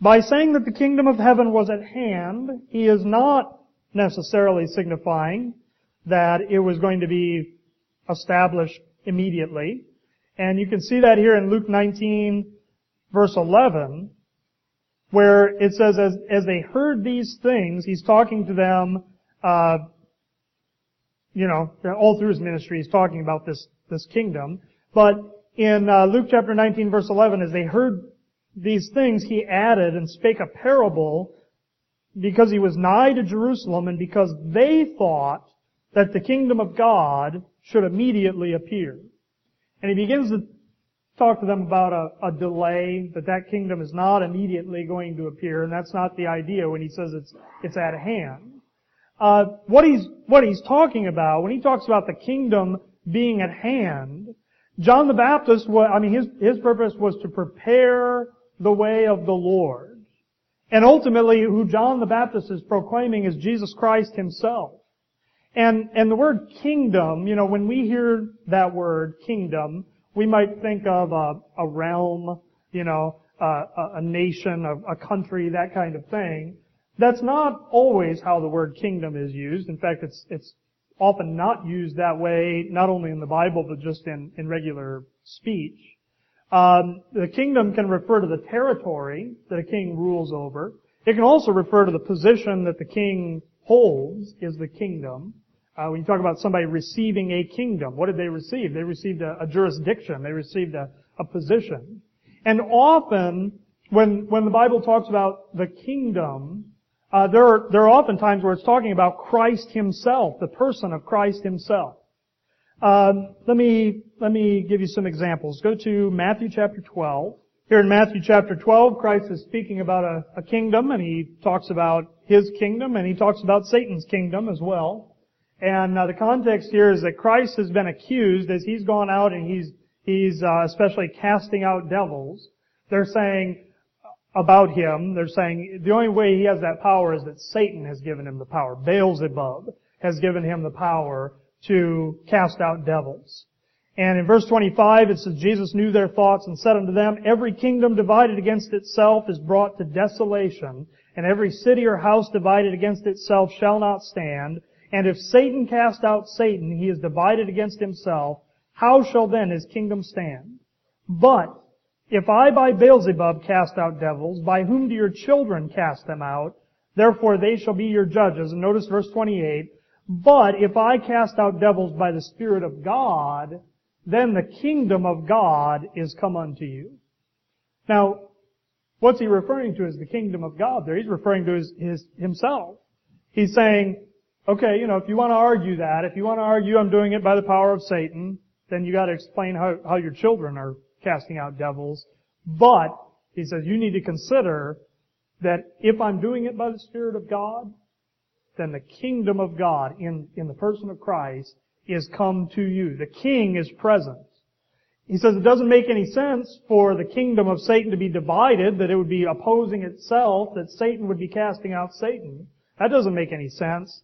By 0.00 0.20
saying 0.20 0.54
that 0.54 0.64
the 0.64 0.72
kingdom 0.72 1.06
of 1.06 1.16
heaven 1.16 1.52
was 1.52 1.68
at 1.68 1.82
hand, 1.82 2.50
he 2.70 2.86
is 2.86 3.04
not 3.04 3.60
necessarily 3.92 4.66
signifying 4.66 5.54
that 6.06 6.40
it 6.48 6.58
was 6.58 6.78
going 6.78 7.00
to 7.00 7.06
be 7.06 7.54
established 8.08 8.80
immediately. 9.04 9.84
And 10.38 10.58
you 10.58 10.66
can 10.66 10.80
see 10.80 11.00
that 11.00 11.18
here 11.18 11.36
in 11.36 11.50
Luke 11.50 11.68
19 11.68 12.52
verse 13.12 13.34
11, 13.36 14.10
where 15.10 15.48
it 15.48 15.72
says, 15.72 15.98
as, 15.98 16.16
as 16.30 16.44
they 16.46 16.60
heard 16.60 17.04
these 17.04 17.38
things, 17.42 17.84
he's 17.84 18.02
talking 18.02 18.46
to 18.46 18.54
them, 18.54 19.04
uh, 19.42 19.78
you 21.40 21.48
know, 21.48 21.70
all 21.94 22.18
through 22.18 22.28
his 22.28 22.38
ministry, 22.38 22.76
he's 22.76 22.92
talking 22.92 23.22
about 23.22 23.46
this, 23.46 23.66
this 23.88 24.06
kingdom. 24.12 24.60
But 24.92 25.14
in 25.56 25.88
uh, 25.88 26.04
Luke 26.04 26.26
chapter 26.30 26.54
19 26.54 26.90
verse 26.90 27.08
11, 27.08 27.40
as 27.40 27.50
they 27.50 27.62
heard 27.62 28.02
these 28.54 28.90
things, 28.92 29.24
he 29.24 29.46
added 29.46 29.94
and 29.94 30.08
spake 30.08 30.38
a 30.38 30.46
parable 30.46 31.34
because 32.18 32.50
he 32.50 32.58
was 32.58 32.76
nigh 32.76 33.14
to 33.14 33.22
Jerusalem 33.22 33.88
and 33.88 33.98
because 33.98 34.34
they 34.44 34.94
thought 34.98 35.46
that 35.94 36.12
the 36.12 36.20
kingdom 36.20 36.60
of 36.60 36.76
God 36.76 37.42
should 37.62 37.84
immediately 37.84 38.52
appear. 38.52 38.98
And 39.80 39.88
he 39.88 39.94
begins 39.94 40.28
to 40.30 40.46
talk 41.16 41.40
to 41.40 41.46
them 41.46 41.62
about 41.62 41.94
a, 41.94 42.26
a, 42.26 42.32
delay, 42.32 43.10
that 43.14 43.24
that 43.24 43.50
kingdom 43.50 43.80
is 43.80 43.94
not 43.94 44.22
immediately 44.22 44.84
going 44.84 45.16
to 45.16 45.28
appear, 45.28 45.62
and 45.62 45.72
that's 45.72 45.94
not 45.94 46.18
the 46.18 46.26
idea 46.26 46.68
when 46.68 46.82
he 46.82 46.88
says 46.88 47.14
it's, 47.14 47.32
it's 47.62 47.78
at 47.78 47.98
hand. 47.98 48.59
Uh, 49.20 49.44
what 49.66 49.84
he's 49.84 50.06
what 50.26 50.44
he's 50.44 50.62
talking 50.62 51.06
about 51.06 51.42
when 51.42 51.52
he 51.52 51.60
talks 51.60 51.84
about 51.84 52.06
the 52.06 52.14
kingdom 52.14 52.78
being 53.10 53.42
at 53.42 53.50
hand. 53.50 54.28
John 54.78 55.08
the 55.08 55.14
Baptist, 55.14 55.68
I 55.68 55.98
mean, 55.98 56.14
his 56.14 56.26
his 56.40 56.58
purpose 56.60 56.94
was 56.98 57.16
to 57.22 57.28
prepare 57.28 58.28
the 58.58 58.72
way 58.72 59.06
of 59.06 59.26
the 59.26 59.32
Lord, 59.32 60.04
and 60.70 60.84
ultimately, 60.84 61.42
who 61.42 61.66
John 61.68 62.00
the 62.00 62.06
Baptist 62.06 62.50
is 62.50 62.62
proclaiming 62.62 63.24
is 63.24 63.36
Jesus 63.36 63.74
Christ 63.76 64.14
Himself. 64.14 64.72
And 65.54 65.90
and 65.94 66.10
the 66.10 66.16
word 66.16 66.48
kingdom, 66.62 67.26
you 67.26 67.36
know, 67.36 67.46
when 67.46 67.68
we 67.68 67.86
hear 67.86 68.28
that 68.46 68.72
word 68.72 69.14
kingdom, 69.26 69.84
we 70.14 70.26
might 70.26 70.62
think 70.62 70.86
of 70.86 71.12
a, 71.12 71.34
a 71.58 71.68
realm, 71.68 72.40
you 72.72 72.84
know, 72.84 73.20
a, 73.40 73.64
a 73.96 74.00
nation, 74.00 74.64
a, 74.64 74.92
a 74.92 74.96
country, 74.96 75.50
that 75.50 75.74
kind 75.74 75.96
of 75.96 76.06
thing. 76.06 76.56
That's 77.00 77.22
not 77.22 77.68
always 77.70 78.20
how 78.20 78.40
the 78.40 78.48
word 78.48 78.76
kingdom 78.80 79.16
is 79.16 79.32
used. 79.32 79.70
In 79.70 79.78
fact, 79.78 80.02
it's, 80.02 80.26
it's 80.28 80.52
often 80.98 81.34
not 81.34 81.64
used 81.64 81.96
that 81.96 82.18
way, 82.18 82.66
not 82.70 82.90
only 82.90 83.10
in 83.10 83.20
the 83.20 83.26
Bible, 83.26 83.64
but 83.66 83.80
just 83.80 84.06
in, 84.06 84.30
in 84.36 84.46
regular 84.48 85.04
speech. 85.24 85.78
Um, 86.52 87.00
the 87.12 87.26
kingdom 87.26 87.72
can 87.72 87.88
refer 87.88 88.20
to 88.20 88.26
the 88.26 88.44
territory 88.50 89.34
that 89.48 89.58
a 89.58 89.62
king 89.62 89.96
rules 89.96 90.30
over. 90.30 90.74
It 91.06 91.14
can 91.14 91.22
also 91.22 91.52
refer 91.52 91.86
to 91.86 91.92
the 91.92 91.98
position 91.98 92.64
that 92.64 92.78
the 92.78 92.84
king 92.84 93.40
holds 93.62 94.34
is 94.42 94.58
the 94.58 94.68
kingdom. 94.68 95.32
Uh, 95.78 95.86
when 95.88 96.00
you 96.00 96.06
talk 96.06 96.20
about 96.20 96.38
somebody 96.38 96.66
receiving 96.66 97.30
a 97.30 97.44
kingdom, 97.56 97.96
what 97.96 98.06
did 98.06 98.18
they 98.18 98.28
receive? 98.28 98.74
They 98.74 98.82
received 98.82 99.22
a, 99.22 99.38
a 99.40 99.46
jurisdiction. 99.46 100.22
They 100.22 100.32
received 100.32 100.74
a, 100.74 100.90
a 101.18 101.24
position. 101.24 102.02
And 102.44 102.60
often, 102.60 103.60
when, 103.88 104.26
when 104.28 104.44
the 104.44 104.50
Bible 104.50 104.82
talks 104.82 105.08
about 105.08 105.56
the 105.56 105.66
kingdom, 105.66 106.66
uh, 107.12 107.26
there 107.28 107.44
are 107.44 107.68
there 107.70 107.82
are 107.82 107.90
often 107.90 108.18
times 108.18 108.42
where 108.42 108.52
it's 108.52 108.62
talking 108.62 108.92
about 108.92 109.18
Christ 109.18 109.68
Himself, 109.70 110.36
the 110.40 110.48
person 110.48 110.92
of 110.92 111.04
Christ 111.04 111.42
Himself. 111.42 111.96
Um, 112.82 113.34
let 113.46 113.56
me 113.56 114.02
let 114.20 114.32
me 114.32 114.64
give 114.68 114.80
you 114.80 114.86
some 114.86 115.06
examples. 115.06 115.60
Go 115.62 115.74
to 115.74 116.10
Matthew 116.10 116.48
chapter 116.50 116.80
12. 116.80 117.34
Here 117.68 117.80
in 117.80 117.88
Matthew 117.88 118.20
chapter 118.22 118.56
12, 118.56 118.98
Christ 118.98 119.26
is 119.30 119.42
speaking 119.42 119.80
about 119.80 120.02
a, 120.02 120.24
a 120.36 120.42
kingdom, 120.42 120.90
and 120.90 121.00
he 121.00 121.36
talks 121.42 121.70
about 121.70 122.04
His 122.26 122.50
kingdom, 122.58 122.96
and 122.96 123.06
he 123.06 123.14
talks 123.14 123.40
about 123.42 123.64
Satan's 123.66 124.04
kingdom 124.10 124.48
as 124.48 124.58
well. 124.60 125.10
And 125.60 125.98
uh, 125.98 126.06
the 126.06 126.14
context 126.14 126.70
here 126.70 126.90
is 126.90 127.02
that 127.02 127.18
Christ 127.18 127.56
has 127.58 127.70
been 127.70 127.86
accused 127.86 128.50
as 128.50 128.62
he's 128.64 128.84
gone 128.84 129.10
out 129.10 129.32
and 129.32 129.48
he's 129.48 129.72
he's 130.02 130.42
uh, 130.42 130.64
especially 130.64 131.08
casting 131.20 131.64
out 131.64 131.90
devils. 131.90 132.48
They're 132.88 133.04
saying, 133.04 133.69
about 134.34 134.70
him. 134.70 135.14
They're 135.14 135.28
saying 135.28 135.80
the 135.82 135.90
only 135.90 136.08
way 136.08 136.36
he 136.36 136.44
has 136.44 136.60
that 136.60 136.82
power 136.82 137.14
is 137.14 137.24
that 137.24 137.40
Satan 137.40 137.84
has 137.84 138.00
given 138.00 138.26
him 138.26 138.38
the 138.38 138.44
power. 138.44 138.76
Beelzebub 138.76 139.74
has 140.00 140.18
given 140.20 140.44
him 140.44 140.62
the 140.62 140.70
power 140.70 141.32
to 141.66 142.18
cast 142.28 142.60
out 142.60 142.86
devils. 142.86 143.46
And 143.96 144.18
in 144.18 144.26
verse 144.26 144.46
25 144.46 145.10
it 145.10 145.18
says, 145.18 145.34
Jesus 145.36 145.74
knew 145.74 145.92
their 145.92 146.08
thoughts 146.08 146.46
and 146.46 146.58
said 146.58 146.76
unto 146.76 146.92
them, 146.92 147.18
Every 147.24 147.52
kingdom 147.52 147.96
divided 147.96 148.38
against 148.38 148.72
itself 148.72 149.24
is 149.28 149.38
brought 149.38 149.76
to 149.78 149.84
desolation, 149.84 150.86
and 151.16 151.26
every 151.26 151.50
city 151.50 151.84
or 151.84 151.96
house 151.96 152.30
divided 152.30 152.72
against 152.72 153.06
itself 153.06 153.50
shall 153.58 153.78
not 153.78 154.02
stand. 154.02 154.60
And 154.92 155.06
if 155.06 155.18
Satan 155.18 155.66
cast 155.66 156.02
out 156.04 156.28
Satan, 156.28 156.78
he 156.78 156.88
is 156.88 156.98
divided 156.98 157.48
against 157.48 157.80
himself. 157.80 158.38
How 158.72 159.02
shall 159.02 159.26
then 159.26 159.50
his 159.50 159.66
kingdom 159.66 160.02
stand? 160.02 160.60
But 161.08 161.62
if 162.10 162.28
I 162.28 162.50
by 162.50 162.72
Beelzebub 162.72 163.44
cast 163.44 163.78
out 163.78 164.00
devils, 164.00 164.40
by 164.40 164.64
whom 164.64 164.88
do 164.88 164.94
your 164.94 165.10
children 165.10 165.68
cast 165.68 166.06
them 166.06 166.22
out? 166.22 166.56
Therefore 166.96 167.38
they 167.38 167.56
shall 167.56 167.74
be 167.74 167.86
your 167.86 168.04
judges. 168.04 168.50
And 168.52 168.60
notice 168.60 168.86
verse 168.86 169.08
28. 169.12 169.72
But 170.08 170.56
if 170.56 170.76
I 170.76 170.98
cast 170.98 171.38
out 171.38 171.60
devils 171.60 171.92
by 171.96 172.10
the 172.10 172.20
Spirit 172.20 172.64
of 172.64 172.82
God, 172.82 173.60
then 174.04 174.34
the 174.34 174.42
kingdom 174.42 175.06
of 175.06 175.28
God 175.28 175.86
is 175.94 176.16
come 176.18 176.36
unto 176.36 176.64
you. 176.64 176.98
Now, 177.88 178.20
what's 178.98 179.20
he 179.20 179.26
referring 179.28 179.76
to 179.76 179.86
as 179.86 179.96
the 179.96 180.06
kingdom 180.06 180.42
of 180.42 180.58
God 180.58 180.86
there? 180.86 180.96
He's 180.96 181.06
referring 181.06 181.44
to 181.46 181.52
his, 181.52 181.72
his 181.78 182.04
himself. 182.18 182.78
He's 183.30 183.54
saying, 183.54 184.04
okay, 184.48 184.78
you 184.80 184.88
know, 184.88 184.96
if 184.96 185.08
you 185.08 185.16
want 185.16 185.30
to 185.30 185.36
argue 185.36 185.76
that, 185.76 186.04
if 186.04 186.16
you 186.16 186.24
want 186.24 186.38
to 186.38 186.42
argue 186.42 186.76
I'm 186.76 186.90
doing 186.90 187.12
it 187.12 187.22
by 187.22 187.36
the 187.36 187.42
power 187.42 187.72
of 187.72 187.82
Satan, 187.82 188.40
then 188.68 188.84
you 188.84 188.92
got 188.92 189.06
to 189.06 189.12
explain 189.12 189.54
how, 189.54 189.76
how 189.88 189.96
your 189.96 190.12
children 190.12 190.58
are 190.58 190.74
casting 191.02 191.38
out 191.38 191.58
devils. 191.58 192.04
But, 192.46 192.96
he 193.34 193.44
says, 193.44 193.62
you 193.64 193.76
need 193.76 193.92
to 193.92 194.00
consider 194.00 194.76
that 195.42 195.72
if 195.80 196.00
I'm 196.00 196.20
doing 196.20 196.46
it 196.46 196.56
by 196.56 196.70
the 196.70 196.78
Spirit 196.78 197.16
of 197.16 197.28
God, 197.28 197.72
then 198.56 198.72
the 198.72 198.80
kingdom 198.80 199.40
of 199.40 199.56
God 199.56 199.94
in, 199.98 200.28
in 200.36 200.48
the 200.48 200.54
person 200.54 200.90
of 200.90 201.00
Christ 201.00 201.54
is 201.86 202.08
come 202.16 202.48
to 202.54 202.62
you. 202.62 202.96
The 202.96 203.06
king 203.06 203.56
is 203.56 203.70
present. 203.78 204.18
He 205.06 205.16
says 205.16 205.34
it 205.34 205.42
doesn't 205.42 205.68
make 205.68 205.90
any 205.90 206.06
sense 206.06 206.60
for 206.68 206.94
the 206.94 207.04
kingdom 207.04 207.48
of 207.48 207.60
Satan 207.60 207.90
to 207.90 207.96
be 207.96 208.08
divided, 208.08 208.78
that 208.78 208.90
it 208.90 208.96
would 208.96 209.08
be 209.08 209.24
opposing 209.24 209.82
itself, 209.82 210.54
that 210.54 210.70
Satan 210.70 211.08
would 211.08 211.18
be 211.18 211.26
casting 211.26 211.72
out 211.72 211.92
Satan. 211.94 212.46
That 212.78 212.90
doesn't 212.90 213.14
make 213.14 213.32
any 213.32 213.48
sense. 213.48 214.02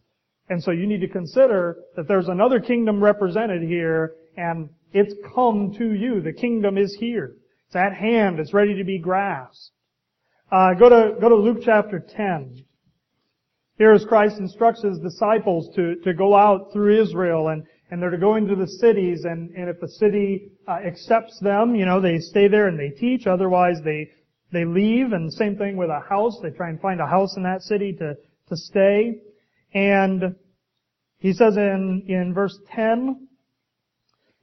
And 0.48 0.62
so 0.62 0.70
you 0.70 0.87
need 0.87 1.00
to 1.00 1.09
consider 1.09 1.76
that 1.96 2.09
there's 2.09 2.28
another 2.28 2.61
kingdom 2.61 3.02
represented 3.02 3.62
here, 3.62 4.14
and 4.37 4.68
it's 4.92 5.14
come 5.35 5.75
to 5.79 5.92
you. 5.92 6.20
The 6.20 6.33
kingdom 6.33 6.79
is 6.79 6.96
here. 6.99 7.37
It's 7.66 7.77
at 7.77 7.94
hand. 7.94 8.38
It's 8.38 8.55
ready 8.55 8.77
to 8.77 8.85
be 8.85 8.99
grasped. 8.99 9.70
Uh, 10.51 10.75
go 10.75 10.88
to 10.88 11.20
go 11.20 11.29
to 11.29 11.35
Luke 11.35 11.59
chapter 11.64 11.99
10. 11.99 12.64
Here 13.79 13.92
as 13.92 14.05
Christ 14.07 14.38
instructs 14.38 14.83
his 14.83 14.99
disciples 14.99 15.68
to, 15.77 15.96
to 15.96 16.14
go 16.14 16.35
out 16.35 16.72
through 16.72 17.03
Israel 17.03 17.49
and, 17.49 17.64
and 17.90 18.01
they're 18.01 18.11
to 18.11 18.16
go 18.16 18.37
into 18.37 18.55
the 18.55 18.66
cities 18.66 19.25
and, 19.25 19.51
and 19.51 19.68
if 19.68 19.81
the 19.81 19.88
city 19.88 20.53
uh, 20.66 20.79
accepts 20.87 21.38
them, 21.40 21.75
you 21.75 21.85
know, 21.85 22.01
they 22.01 22.18
stay 22.18 22.49
there 22.49 22.68
and 22.68 22.79
they 22.79 22.88
teach. 22.88 23.27
Otherwise 23.27 23.77
they, 23.85 24.09
they 24.51 24.64
leave 24.64 25.12
and 25.12 25.31
same 25.31 25.57
thing 25.57 25.77
with 25.77 25.90
a 25.90 26.01
house. 26.09 26.38
They 26.42 26.51
try 26.51 26.70
and 26.70 26.81
find 26.81 27.01
a 27.01 27.07
house 27.07 27.37
in 27.37 27.42
that 27.42 27.61
city 27.62 27.92
to, 27.99 28.14
to 28.49 28.57
stay. 28.57 29.20
And 29.75 30.37
he 31.18 31.35
says 31.35 31.59
in, 31.59 32.05
in 32.09 32.33
verse 32.33 32.59
10, 32.75 33.26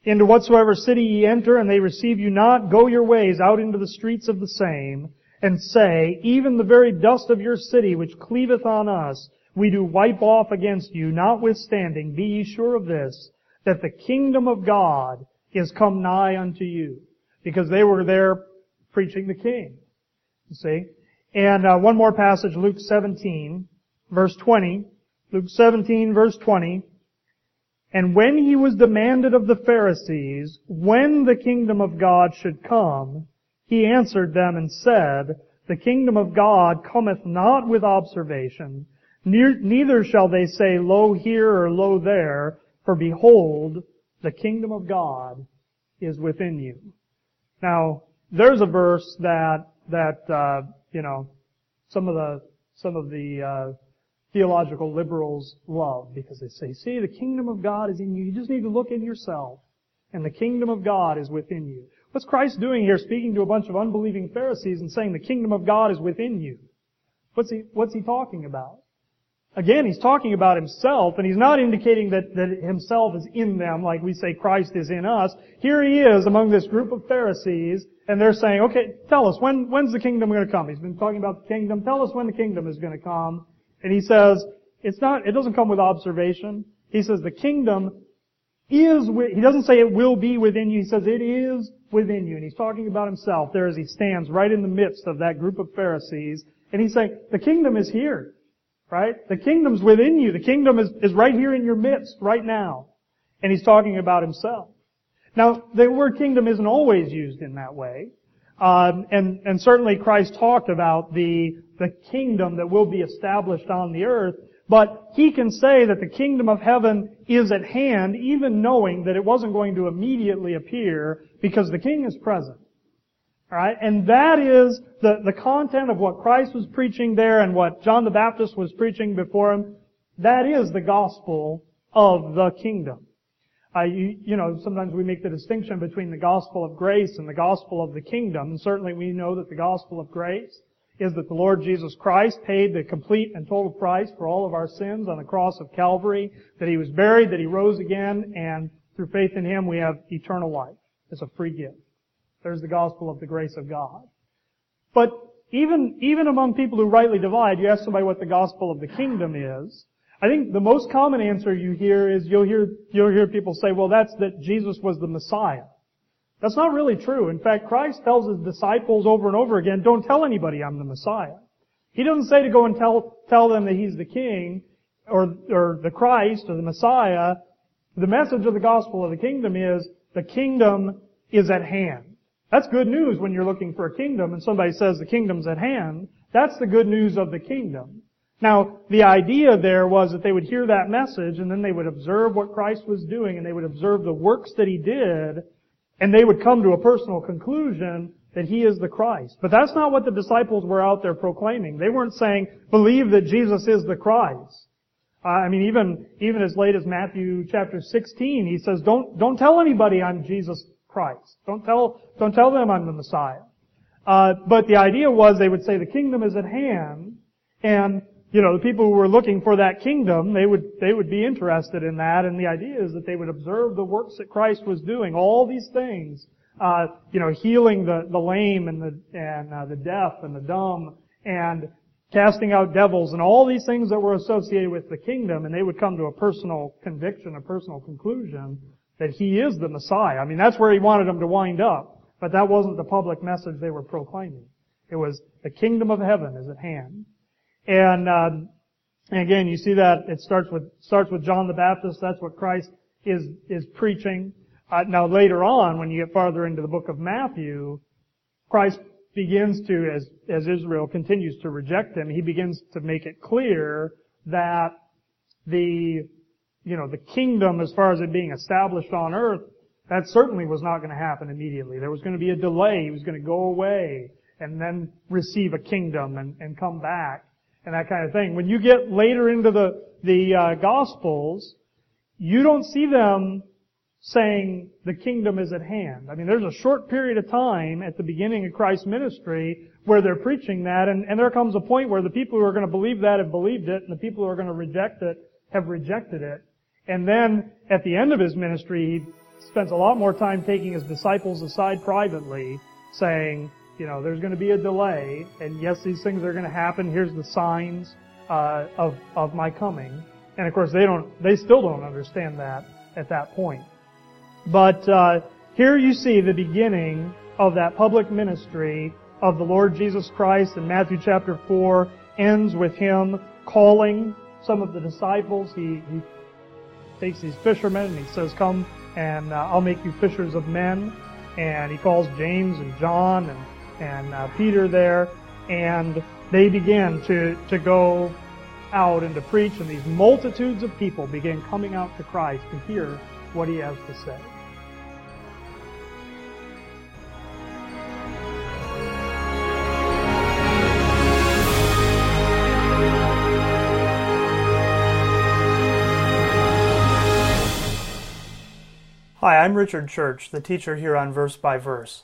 into 0.03 0.25
whatsoever 0.25 0.75
city 0.75 1.03
ye 1.03 1.25
enter, 1.25 1.57
and 1.57 1.69
they 1.69 1.79
receive 1.79 2.19
you 2.19 2.29
not, 2.29 2.69
go 2.69 2.87
your 2.87 3.03
ways 3.03 3.39
out 3.39 3.59
into 3.59 3.77
the 3.77 3.87
streets 3.87 4.27
of 4.27 4.39
the 4.39 4.47
same, 4.47 5.09
and 5.41 5.61
say, 5.61 6.19
Even 6.23 6.57
the 6.57 6.63
very 6.63 6.91
dust 6.91 7.29
of 7.29 7.41
your 7.41 7.55
city 7.55 7.95
which 7.95 8.17
cleaveth 8.19 8.65
on 8.65 8.89
us, 8.89 9.29
we 9.55 9.69
do 9.69 9.83
wipe 9.83 10.21
off 10.21 10.51
against 10.51 10.93
you, 10.93 11.11
notwithstanding, 11.11 12.15
be 12.15 12.23
ye 12.23 12.43
sure 12.43 12.75
of 12.75 12.85
this, 12.85 13.29
that 13.65 13.81
the 13.81 13.89
kingdom 13.89 14.47
of 14.47 14.65
God 14.65 15.25
is 15.53 15.71
come 15.71 16.01
nigh 16.01 16.37
unto 16.37 16.63
you. 16.63 17.01
Because 17.43 17.69
they 17.69 17.83
were 17.83 18.03
there 18.03 18.43
preaching 18.93 19.27
the 19.27 19.33
king. 19.33 19.77
You 20.49 20.55
see? 20.55 20.85
And 21.33 21.65
uh, 21.65 21.77
one 21.77 21.97
more 21.97 22.13
passage, 22.13 22.55
Luke 22.55 22.79
17, 22.79 23.67
verse 24.11 24.35
20. 24.37 24.85
Luke 25.31 25.45
17, 25.47 26.13
verse 26.13 26.37
20. 26.43 26.83
And 27.93 28.15
when 28.15 28.37
he 28.37 28.55
was 28.55 28.75
demanded 28.75 29.35
of 29.35 29.45
the 29.45 29.55
Pharisees 29.55 30.59
when 30.67 31.25
the 31.25 31.35
kingdom 31.35 31.79
of 31.79 31.99
God 31.99 32.33
should 32.33 32.63
come, 32.63 33.27
he 33.67 33.85
answered 33.85 34.33
them 34.33 34.55
and 34.55 34.71
said, 34.71 35.35
The 35.67 35.75
kingdom 35.75 36.17
of 36.17 36.35
God 36.35 36.83
cometh 36.83 37.23
not 37.23 37.67
with 37.67 37.83
observation, 37.83 38.87
neither 39.23 40.03
shall 40.03 40.27
they 40.27 40.47
say, 40.47 40.79
Lo 40.79 41.13
here 41.13 41.49
or 41.49 41.71
lo 41.71 41.99
there, 41.99 42.57
for 42.83 42.95
behold, 42.95 43.83
the 44.23 44.31
kingdom 44.31 44.71
of 44.71 44.87
God 44.87 45.45
is 46.01 46.19
within 46.19 46.59
you. 46.59 46.79
Now, 47.61 48.03
there's 48.31 48.61
a 48.61 48.65
verse 48.65 49.15
that, 49.19 49.67
that, 49.89 50.29
uh, 50.33 50.63
you 50.91 51.03
know, 51.03 51.29
some 51.89 52.07
of 52.07 52.15
the, 52.15 52.41
some 52.75 52.95
of 52.95 53.09
the, 53.09 53.41
uh, 53.41 53.73
theological 54.33 54.93
liberals 54.93 55.55
love 55.67 56.13
because 56.13 56.39
they 56.39 56.49
say, 56.49 56.73
see, 56.73 56.99
the 56.99 57.07
kingdom 57.07 57.47
of 57.47 57.61
God 57.61 57.89
is 57.89 57.99
in 57.99 58.15
you. 58.15 58.25
You 58.25 58.31
just 58.31 58.49
need 58.49 58.63
to 58.63 58.69
look 58.69 58.89
in 58.91 59.03
yourself 59.03 59.59
and 60.11 60.23
the 60.23 60.29
kingdom 60.29 60.69
of 60.69 60.83
God 60.83 61.17
is 61.17 61.29
within 61.29 61.67
you. 61.67 61.85
What's 62.11 62.25
Christ 62.25 62.59
doing 62.59 62.83
here 62.83 62.97
speaking 62.97 63.33
to 63.35 63.41
a 63.41 63.45
bunch 63.45 63.67
of 63.69 63.75
unbelieving 63.75 64.29
Pharisees 64.33 64.81
and 64.81 64.91
saying 64.91 65.13
the 65.13 65.19
kingdom 65.19 65.51
of 65.51 65.65
God 65.65 65.91
is 65.91 65.99
within 65.99 66.39
you? 66.39 66.59
What's 67.33 67.49
he, 67.49 67.63
what's 67.73 67.93
he 67.93 68.01
talking 68.01 68.45
about? 68.45 68.77
Again, 69.55 69.85
he's 69.85 69.99
talking 69.99 70.33
about 70.33 70.55
himself, 70.55 71.15
and 71.17 71.27
he's 71.27 71.37
not 71.37 71.59
indicating 71.59 72.09
that, 72.09 72.33
that 72.35 72.59
himself 72.63 73.15
is 73.15 73.27
in 73.35 73.57
them, 73.57 73.83
like 73.83 74.01
we 74.01 74.13
say 74.13 74.33
Christ 74.33 74.71
is 74.75 74.89
in 74.89 75.05
us. 75.05 75.31
Here 75.59 75.83
he 75.83 75.99
is 75.99 76.25
among 76.25 76.49
this 76.49 76.65
group 76.65 76.91
of 76.91 77.07
Pharisees, 77.07 77.85
and 78.07 78.19
they're 78.19 78.33
saying, 78.33 78.61
okay, 78.61 78.95
tell 79.09 79.27
us, 79.27 79.37
when, 79.39 79.69
when's 79.69 79.91
the 79.91 79.99
kingdom 79.99 80.29
going 80.29 80.45
to 80.45 80.51
come? 80.51 80.69
He's 80.69 80.79
been 80.79 80.97
talking 80.97 81.19
about 81.19 81.43
the 81.43 81.47
kingdom. 81.47 81.83
Tell 81.83 82.01
us 82.01 82.09
when 82.13 82.25
the 82.25 82.33
kingdom 82.33 82.67
is 82.67 82.77
going 82.77 82.97
to 82.97 83.03
come. 83.03 83.45
And 83.83 83.91
he 83.91 84.01
says, 84.01 84.43
it's 84.81 84.99
not, 84.99 85.27
it 85.27 85.33
doesn't 85.33 85.53
come 85.53 85.69
with 85.69 85.79
observation. 85.79 86.65
He 86.89 87.03
says 87.03 87.21
the 87.21 87.31
kingdom 87.31 88.03
is, 88.69 89.09
with 89.09 89.33
he 89.33 89.41
doesn't 89.41 89.63
say 89.63 89.79
it 89.79 89.91
will 89.91 90.15
be 90.15 90.37
within 90.37 90.69
you, 90.69 90.79
he 90.79 90.85
says 90.85 91.03
it 91.05 91.21
is 91.21 91.69
within 91.91 92.25
you. 92.25 92.35
And 92.35 92.43
he's 92.43 92.55
talking 92.55 92.87
about 92.87 93.07
himself 93.07 93.51
there 93.53 93.67
as 93.67 93.75
he 93.75 93.85
stands 93.85 94.29
right 94.29 94.51
in 94.51 94.61
the 94.61 94.67
midst 94.67 95.03
of 95.05 95.19
that 95.19 95.39
group 95.39 95.59
of 95.59 95.73
Pharisees. 95.75 96.43
And 96.71 96.81
he's 96.81 96.93
saying, 96.93 97.17
the 97.31 97.39
kingdom 97.39 97.77
is 97.77 97.89
here. 97.89 98.33
Right? 98.89 99.27
The 99.27 99.37
kingdom's 99.37 99.81
within 99.81 100.19
you. 100.19 100.31
The 100.31 100.39
kingdom 100.39 100.77
is, 100.77 100.89
is 101.01 101.13
right 101.13 101.33
here 101.33 101.55
in 101.55 101.65
your 101.65 101.75
midst, 101.75 102.15
right 102.21 102.43
now. 102.43 102.87
And 103.41 103.51
he's 103.51 103.63
talking 103.63 103.97
about 103.97 104.21
himself. 104.21 104.69
Now, 105.35 105.63
the 105.73 105.89
word 105.89 106.17
kingdom 106.17 106.47
isn't 106.47 106.67
always 106.67 107.11
used 107.11 107.41
in 107.41 107.55
that 107.55 107.73
way. 107.73 108.09
Um, 108.63 109.07
and, 109.11 109.41
and 109.43 109.61
certainly 109.61 109.97
Christ 109.97 110.35
talked 110.35 110.69
about 110.69 111.13
the, 111.13 111.57
the 111.79 111.89
kingdom 112.09 112.55
that 112.55 112.69
will 112.69 112.85
be 112.85 113.01
established 113.01 113.69
on 113.69 113.91
the 113.91 114.05
earth, 114.05 114.35
but 114.69 115.09
he 115.15 115.33
can 115.33 115.51
say 115.51 115.85
that 115.85 115.99
the 115.99 116.07
kingdom 116.07 116.47
of 116.47 116.61
heaven 116.61 117.13
is 117.27 117.51
at 117.51 117.65
hand, 117.65 118.15
even 118.15 118.61
knowing 118.61 119.03
that 119.03 119.17
it 119.17 119.25
wasn't 119.25 119.51
going 119.51 119.75
to 119.75 119.89
immediately 119.89 120.53
appear 120.53 121.25
because 121.41 121.69
the 121.71 121.77
king 121.77 122.05
is 122.05 122.15
present. 122.23 122.57
Alright? 123.51 123.75
And 123.81 124.07
that 124.07 124.39
is 124.39 124.79
the, 125.01 125.17
the 125.25 125.33
content 125.33 125.91
of 125.91 125.97
what 125.97 126.21
Christ 126.21 126.55
was 126.55 126.65
preaching 126.67 127.15
there 127.15 127.41
and 127.41 127.53
what 127.53 127.83
John 127.83 128.05
the 128.05 128.11
Baptist 128.11 128.55
was 128.57 128.71
preaching 128.71 129.13
before 129.13 129.51
him. 129.51 129.75
That 130.19 130.45
is 130.45 130.71
the 130.71 130.79
gospel 130.79 131.65
of 131.91 132.33
the 132.33 132.51
kingdom. 132.51 133.07
You, 133.75 134.17
you, 134.23 134.37
know, 134.37 134.59
sometimes 134.63 134.93
we 134.93 135.03
make 135.03 135.23
the 135.23 135.29
distinction 135.29 135.79
between 135.79 136.11
the 136.11 136.17
gospel 136.17 136.63
of 136.63 136.75
grace 136.75 137.17
and 137.17 137.27
the 137.27 137.33
gospel 137.33 137.83
of 137.83 137.93
the 137.93 138.01
kingdom. 138.01 138.51
And 138.51 138.61
certainly 138.61 138.93
we 138.93 139.07
know 139.07 139.35
that 139.35 139.49
the 139.49 139.55
gospel 139.55 139.99
of 139.99 140.11
grace 140.11 140.61
is 140.99 141.13
that 141.15 141.27
the 141.27 141.33
Lord 141.33 141.63
Jesus 141.63 141.95
Christ 141.99 142.39
paid 142.45 142.73
the 142.73 142.83
complete 142.83 143.31
and 143.33 143.47
total 143.47 143.71
price 143.71 144.09
for 144.17 144.27
all 144.27 144.45
of 144.45 144.53
our 144.53 144.67
sins 144.67 145.07
on 145.07 145.17
the 145.17 145.23
cross 145.23 145.59
of 145.59 145.73
Calvary, 145.73 146.31
that 146.59 146.69
He 146.69 146.77
was 146.77 146.89
buried, 146.89 147.31
that 147.31 147.39
He 147.39 147.47
rose 147.47 147.79
again, 147.79 148.33
and 148.35 148.69
through 148.95 149.07
faith 149.07 149.31
in 149.35 149.45
Him 149.45 149.65
we 149.65 149.77
have 149.77 149.95
eternal 150.09 150.51
life. 150.51 150.75
It's 151.11 151.23
a 151.23 151.27
free 151.35 151.51
gift. 151.51 151.77
There's 152.43 152.61
the 152.61 152.67
gospel 152.67 153.09
of 153.09 153.19
the 153.19 153.25
grace 153.25 153.55
of 153.57 153.67
God. 153.67 154.03
But 154.93 155.09
even, 155.51 155.97
even 156.01 156.27
among 156.27 156.53
people 156.53 156.77
who 156.77 156.85
rightly 156.85 157.19
divide, 157.19 157.59
you 157.59 157.67
ask 157.67 157.83
somebody 157.83 158.05
what 158.05 158.19
the 158.19 158.25
gospel 158.25 158.71
of 158.71 158.79
the 158.79 158.87
kingdom 158.87 159.35
is, 159.35 159.85
I 160.23 160.29
think 160.29 160.53
the 160.53 160.61
most 160.61 160.89
common 160.89 161.19
answer 161.19 161.53
you 161.53 161.73
hear 161.73 162.09
is 162.09 162.25
you'll 162.25 162.45
hear, 162.45 162.69
you'll 162.93 163.11
hear 163.11 163.27
people 163.27 163.53
say, 163.53 163.73
well 163.73 163.89
that's 163.89 164.15
that 164.21 164.39
Jesus 164.39 164.79
was 164.81 164.97
the 164.99 165.07
Messiah. 165.07 165.65
That's 166.41 166.55
not 166.55 166.71
really 166.71 166.95
true. 166.95 167.27
In 167.27 167.39
fact, 167.39 167.67
Christ 167.67 168.05
tells 168.05 168.29
his 168.29 168.39
disciples 168.45 169.05
over 169.05 169.27
and 169.27 169.35
over 169.35 169.57
again, 169.57 169.81
don't 169.83 170.01
tell 170.01 170.23
anybody 170.23 170.63
I'm 170.63 170.77
the 170.77 170.85
Messiah. 170.85 171.35
He 171.91 172.05
doesn't 172.05 172.29
say 172.29 172.41
to 172.41 172.49
go 172.49 172.65
and 172.65 172.77
tell, 172.77 173.17
tell 173.27 173.49
them 173.49 173.65
that 173.65 173.75
he's 173.75 173.97
the 173.97 174.05
king 174.05 174.63
or, 175.07 175.35
or 175.49 175.81
the 175.83 175.91
Christ 175.91 176.45
or 176.47 176.55
the 176.55 176.61
Messiah. 176.61 177.35
The 177.97 178.07
message 178.07 178.45
of 178.45 178.53
the 178.53 178.61
gospel 178.61 179.03
of 179.03 179.11
the 179.11 179.17
kingdom 179.17 179.57
is 179.57 179.89
the 180.15 180.23
kingdom 180.23 181.01
is 181.31 181.51
at 181.51 181.65
hand. 181.65 182.15
That's 182.49 182.67
good 182.67 182.87
news 182.87 183.19
when 183.19 183.33
you're 183.33 183.43
looking 183.43 183.73
for 183.73 183.87
a 183.87 183.95
kingdom 183.97 184.31
and 184.31 184.41
somebody 184.41 184.71
says 184.71 184.99
the 184.99 185.05
kingdom's 185.05 185.47
at 185.47 185.57
hand. 185.57 186.07
That's 186.31 186.57
the 186.59 186.67
good 186.67 186.87
news 186.87 187.17
of 187.17 187.29
the 187.29 187.39
kingdom. 187.39 188.02
Now, 188.43 188.79
the 188.89 189.03
idea 189.03 189.57
there 189.57 189.87
was 189.87 190.11
that 190.11 190.21
they 190.21 190.33
would 190.33 190.43
hear 190.43 190.67
that 190.67 190.89
message 190.89 191.39
and 191.39 191.49
then 191.49 191.61
they 191.61 191.71
would 191.71 191.87
observe 191.87 192.35
what 192.35 192.53
Christ 192.53 192.85
was 192.85 193.05
doing 193.05 193.37
and 193.37 193.45
they 193.45 193.53
would 193.53 193.63
observe 193.63 194.03
the 194.03 194.11
works 194.11 194.51
that 194.57 194.67
He 194.67 194.77
did 194.77 195.43
and 196.01 196.13
they 196.13 196.25
would 196.25 196.43
come 196.43 196.61
to 196.61 196.73
a 196.73 196.77
personal 196.77 197.21
conclusion 197.21 198.11
that 198.35 198.43
He 198.43 198.63
is 198.63 198.77
the 198.79 198.89
Christ. 198.89 199.37
But 199.41 199.49
that's 199.49 199.73
not 199.73 199.93
what 199.93 200.03
the 200.03 200.11
disciples 200.11 200.65
were 200.65 200.81
out 200.81 201.01
there 201.01 201.13
proclaiming. 201.13 201.77
They 201.77 201.87
weren't 201.87 202.15
saying, 202.15 202.47
believe 202.69 203.11
that 203.11 203.27
Jesus 203.27 203.65
is 203.65 203.85
the 203.85 203.95
Christ. 203.95 204.67
Uh, 205.23 205.29
I 205.29 205.47
mean, 205.47 205.61
even, 205.61 206.05
even 206.19 206.41
as 206.41 206.57
late 206.57 206.75
as 206.75 206.85
Matthew 206.85 207.45
chapter 207.49 207.79
16, 207.79 208.45
He 208.45 208.57
says, 208.57 208.81
don't, 208.81 209.17
don't 209.17 209.37
tell 209.37 209.61
anybody 209.61 210.01
I'm 210.01 210.21
Jesus 210.25 210.65
Christ. 210.89 211.37
Don't 211.47 211.63
tell, 211.63 212.01
don't 212.19 212.33
tell 212.33 212.51
them 212.51 212.69
I'm 212.69 212.87
the 212.87 212.91
Messiah. 212.91 213.43
Uh, 214.05 214.33
but 214.45 214.67
the 214.67 214.75
idea 214.75 215.09
was 215.09 215.39
they 215.39 215.47
would 215.47 215.63
say 215.63 215.77
the 215.77 215.85
kingdom 215.85 216.23
is 216.23 216.35
at 216.35 216.43
hand, 216.43 217.19
and 217.61 218.01
you 218.33 218.41
know 218.41 218.57
the 218.57 218.63
people 218.63 218.85
who 218.85 218.91
were 218.91 219.07
looking 219.07 219.41
for 219.41 219.55
that 219.55 219.79
kingdom, 219.81 220.33
they 220.33 220.47
would 220.47 220.63
they 220.81 220.91
would 220.91 221.09
be 221.09 221.23
interested 221.23 221.83
in 221.83 221.97
that, 221.97 222.25
and 222.25 222.37
the 222.37 222.47
idea 222.47 222.83
is 222.83 222.91
that 222.93 223.05
they 223.05 223.15
would 223.15 223.29
observe 223.29 223.75
the 223.75 223.83
works 223.83 224.15
that 224.17 224.27
Christ 224.27 224.65
was 224.65 224.81
doing, 224.81 225.13
all 225.13 225.47
these 225.47 225.69
things, 225.71 226.25
uh, 226.59 226.87
you 227.11 227.19
know, 227.19 227.29
healing 227.29 227.85
the 227.85 228.07
the 228.09 228.19
lame 228.19 228.67
and 228.67 228.81
the 228.81 228.99
and 229.17 229.53
uh, 229.53 229.65
the 229.65 229.75
deaf 229.75 230.23
and 230.23 230.35
the 230.35 230.41
dumb, 230.41 230.97
and 231.25 231.69
casting 232.11 232.51
out 232.51 232.73
devils, 232.73 233.13
and 233.13 233.21
all 233.21 233.45
these 233.45 233.65
things 233.67 233.89
that 233.89 233.99
were 233.99 234.15
associated 234.15 234.69
with 234.69 234.89
the 234.89 234.97
kingdom, 234.97 235.45
and 235.45 235.53
they 235.53 235.63
would 235.63 235.79
come 235.79 235.95
to 235.97 236.05
a 236.05 236.11
personal 236.11 236.73
conviction, 236.81 237.35
a 237.35 237.41
personal 237.41 237.79
conclusion 237.81 238.57
that 238.97 239.11
he 239.11 239.37
is 239.37 239.57
the 239.59 239.69
Messiah. 239.69 240.17
I 240.17 240.25
mean, 240.25 240.37
that's 240.37 240.57
where 240.57 240.73
he 240.73 240.79
wanted 240.79 241.07
them 241.07 241.19
to 241.19 241.27
wind 241.27 241.61
up. 241.61 242.01
But 242.19 242.31
that 242.31 242.47
wasn't 242.47 242.77
the 242.77 242.83
public 242.83 243.21
message 243.21 243.59
they 243.59 243.69
were 243.69 243.83
proclaiming. 243.83 244.45
It 244.89 244.95
was 244.95 245.21
the 245.43 245.49
kingdom 245.49 245.91
of 245.91 245.99
heaven 245.99 246.37
is 246.37 246.49
at 246.49 246.57
hand. 246.57 247.05
And, 247.67 248.09
um, 248.09 248.49
and 249.09 249.21
again, 249.21 249.47
you 249.47 249.57
see 249.57 249.73
that 249.73 249.99
it 250.07 250.19
starts 250.19 250.49
with 250.51 250.63
starts 250.81 251.11
with 251.11 251.23
John 251.23 251.47
the 251.47 251.53
Baptist. 251.53 251.99
That's 252.01 252.21
what 252.21 252.35
Christ 252.35 252.69
is 253.05 253.23
is 253.49 253.65
preaching. 253.73 254.33
Uh, 254.71 254.83
now 254.87 255.07
later 255.07 255.43
on, 255.43 255.77
when 255.77 255.91
you 255.91 256.05
get 256.05 256.13
farther 256.13 256.45
into 256.45 256.61
the 256.61 256.67
book 256.67 256.89
of 256.89 256.97
Matthew, 256.99 257.79
Christ 258.49 258.79
begins 259.15 259.65
to, 259.67 259.91
as 259.95 260.09
as 260.29 260.47
Israel 260.47 260.87
continues 260.87 261.37
to 261.41 261.49
reject 261.49 261.95
him, 261.95 262.09
he 262.09 262.21
begins 262.21 262.61
to 262.73 262.79
make 262.79 263.05
it 263.05 263.21
clear 263.21 263.93
that 264.25 264.71
the 265.45 266.07
you 266.65 266.77
know, 266.77 266.87
the 266.87 266.97
kingdom 266.97 267.59
as 267.59 267.73
far 267.73 267.91
as 267.91 267.99
it 267.99 268.11
being 268.11 268.31
established 268.31 268.93
on 268.93 269.13
earth, 269.13 269.41
that 269.89 270.07
certainly 270.07 270.45
was 270.45 270.61
not 270.61 270.77
going 270.77 270.89
to 270.89 270.95
happen 270.95 271.29
immediately. 271.29 271.77
There 271.77 271.91
was 271.91 272.01
going 272.01 272.13
to 272.13 272.19
be 272.19 272.29
a 272.29 272.35
delay. 272.35 272.83
He 272.85 272.91
was 272.91 273.03
going 273.03 273.19
to 273.19 273.25
go 273.25 273.43
away 273.43 274.11
and 274.39 274.59
then 274.59 274.91
receive 275.09 275.53
a 275.53 275.59
kingdom 275.59 276.17
and, 276.17 276.35
and 276.39 276.57
come 276.57 276.79
back 276.79 277.25
and 277.65 277.73
that 277.73 277.89
kind 277.89 278.05
of 278.05 278.11
thing. 278.11 278.35
When 278.35 278.47
you 278.47 278.59
get 278.59 278.91
later 278.91 279.29
into 279.29 279.51
the, 279.51 279.83
the 280.03 280.35
uh, 280.35 280.55
Gospels, 280.55 281.55
you 282.17 282.43
don't 282.43 282.63
see 282.63 282.85
them 282.85 283.43
saying 284.01 284.69
the 284.85 284.93
kingdom 284.93 285.39
is 285.39 285.53
at 285.53 285.61
hand. 285.61 286.09
I 286.11 286.15
mean, 286.15 286.27
there's 286.27 286.43
a 286.43 286.57
short 286.59 286.89
period 286.89 287.17
of 287.17 287.29
time 287.29 287.81
at 287.81 287.95
the 287.95 288.03
beginning 288.03 288.45
of 288.45 288.51
Christ's 288.51 288.85
ministry 288.85 289.69
where 289.85 290.01
they're 290.01 290.17
preaching 290.17 290.63
that, 290.65 290.89
and, 290.89 291.05
and 291.09 291.17
there 291.17 291.29
comes 291.31 291.55
a 291.55 291.59
point 291.59 291.89
where 291.89 292.01
the 292.01 292.09
people 292.09 292.37
who 292.37 292.45
are 292.45 292.51
going 292.51 292.65
to 292.65 292.71
believe 292.71 292.99
that 293.01 293.19
have 293.19 293.31
believed 293.31 293.69
it, 293.69 293.83
and 293.83 293.91
the 293.91 293.99
people 293.99 294.23
who 294.23 294.29
are 294.29 294.35
going 294.35 294.47
to 294.47 294.53
reject 294.53 295.01
it 295.01 295.17
have 295.51 295.67
rejected 295.67 296.21
it. 296.21 296.43
And 296.87 297.07
then 297.07 297.51
at 297.69 297.83
the 297.85 297.95
end 297.95 298.11
of 298.11 298.19
his 298.19 298.35
ministry, 298.35 298.99
he 298.99 299.47
spends 299.47 299.71
a 299.71 299.75
lot 299.75 299.97
more 299.97 300.13
time 300.13 300.43
taking 300.43 300.73
his 300.73 300.83
disciples 300.83 301.41
aside 301.41 301.83
privately, 301.83 302.59
saying, 302.93 303.49
you 303.77 303.87
know, 303.87 304.01
there's 304.01 304.19
going 304.19 304.31
to 304.31 304.37
be 304.37 304.51
a 304.51 304.57
delay, 304.57 305.25
and 305.41 305.61
yes, 305.61 305.77
these 305.83 306.03
things 306.03 306.23
are 306.23 306.31
going 306.31 306.45
to 306.45 306.51
happen. 306.51 306.91
Here's 306.91 307.13
the 307.13 307.23
signs 307.23 307.95
uh, 308.29 308.67
of 308.77 308.95
of 309.15 309.33
my 309.33 309.49
coming. 309.49 310.03
And 310.37 310.47
of 310.47 310.53
course, 310.53 310.71
they 310.71 310.83
don't, 310.83 311.09
they 311.21 311.35
still 311.35 311.61
don't 311.61 311.83
understand 311.83 312.39
that 312.39 312.65
at 312.95 313.09
that 313.09 313.33
point. 313.35 313.63
But 314.47 314.87
uh, 314.89 315.21
here 315.53 315.77
you 315.77 315.93
see 315.93 316.21
the 316.21 316.33
beginning 316.33 317.13
of 317.37 317.55
that 317.55 317.75
public 317.75 318.11
ministry 318.11 318.93
of 319.21 319.37
the 319.37 319.43
Lord 319.43 319.75
Jesus 319.75 320.11
Christ. 320.15 320.57
In 320.57 320.67
Matthew 320.67 320.97
chapter 321.03 321.39
four 321.47 321.91
ends 322.17 322.55
with 322.55 322.75
him 322.75 323.19
calling 323.45 324.15
some 324.43 324.61
of 324.61 324.73
the 324.73 324.79
disciples. 324.79 325.51
He, 325.55 325.81
he 325.91 326.01
takes 326.99 327.21
these 327.21 327.35
fishermen 327.43 327.95
and 327.95 328.05
he 328.05 328.13
says, 328.13 328.33
Come 328.37 328.65
and 328.95 329.31
uh, 329.31 329.47
I'll 329.51 329.61
make 329.61 329.83
you 329.85 329.93
fishers 329.99 330.35
of 330.35 330.47
men. 330.47 330.93
And 331.37 331.71
he 331.71 331.77
calls 331.77 332.07
James 332.17 332.59
and 332.59 332.77
John 332.79 333.29
and, 333.29 333.52
and 333.79 334.13
uh, 334.13 334.27
Peter 334.37 334.67
there. 334.67 335.09
And 335.49 336.01
they 336.31 336.49
begin 336.49 337.01
to, 337.03 337.37
to 337.49 337.57
go 337.57 338.13
out 338.71 339.03
and 339.03 339.13
to 339.15 339.21
preach, 339.21 339.53
and 339.59 339.69
these 339.69 339.85
multitudes 339.85 340.63
of 340.63 340.75
people 340.77 341.05
begin 341.07 341.41
coming 341.43 341.75
out 341.75 341.95
to 341.97 342.03
Christ 342.03 342.43
to 342.51 342.59
hear 342.59 342.99
what 343.33 343.47
he 343.47 343.57
has 343.57 343.77
to 343.87 343.95
say. 343.95 344.17
Hi, 359.23 359.37
I'm 359.37 359.53
Richard 359.53 359.87
Church, 359.87 360.31
the 360.31 360.41
teacher 360.41 360.75
here 360.75 360.97
on 360.97 361.13
Verse 361.13 361.37
by 361.37 361.57
Verse. 361.57 362.03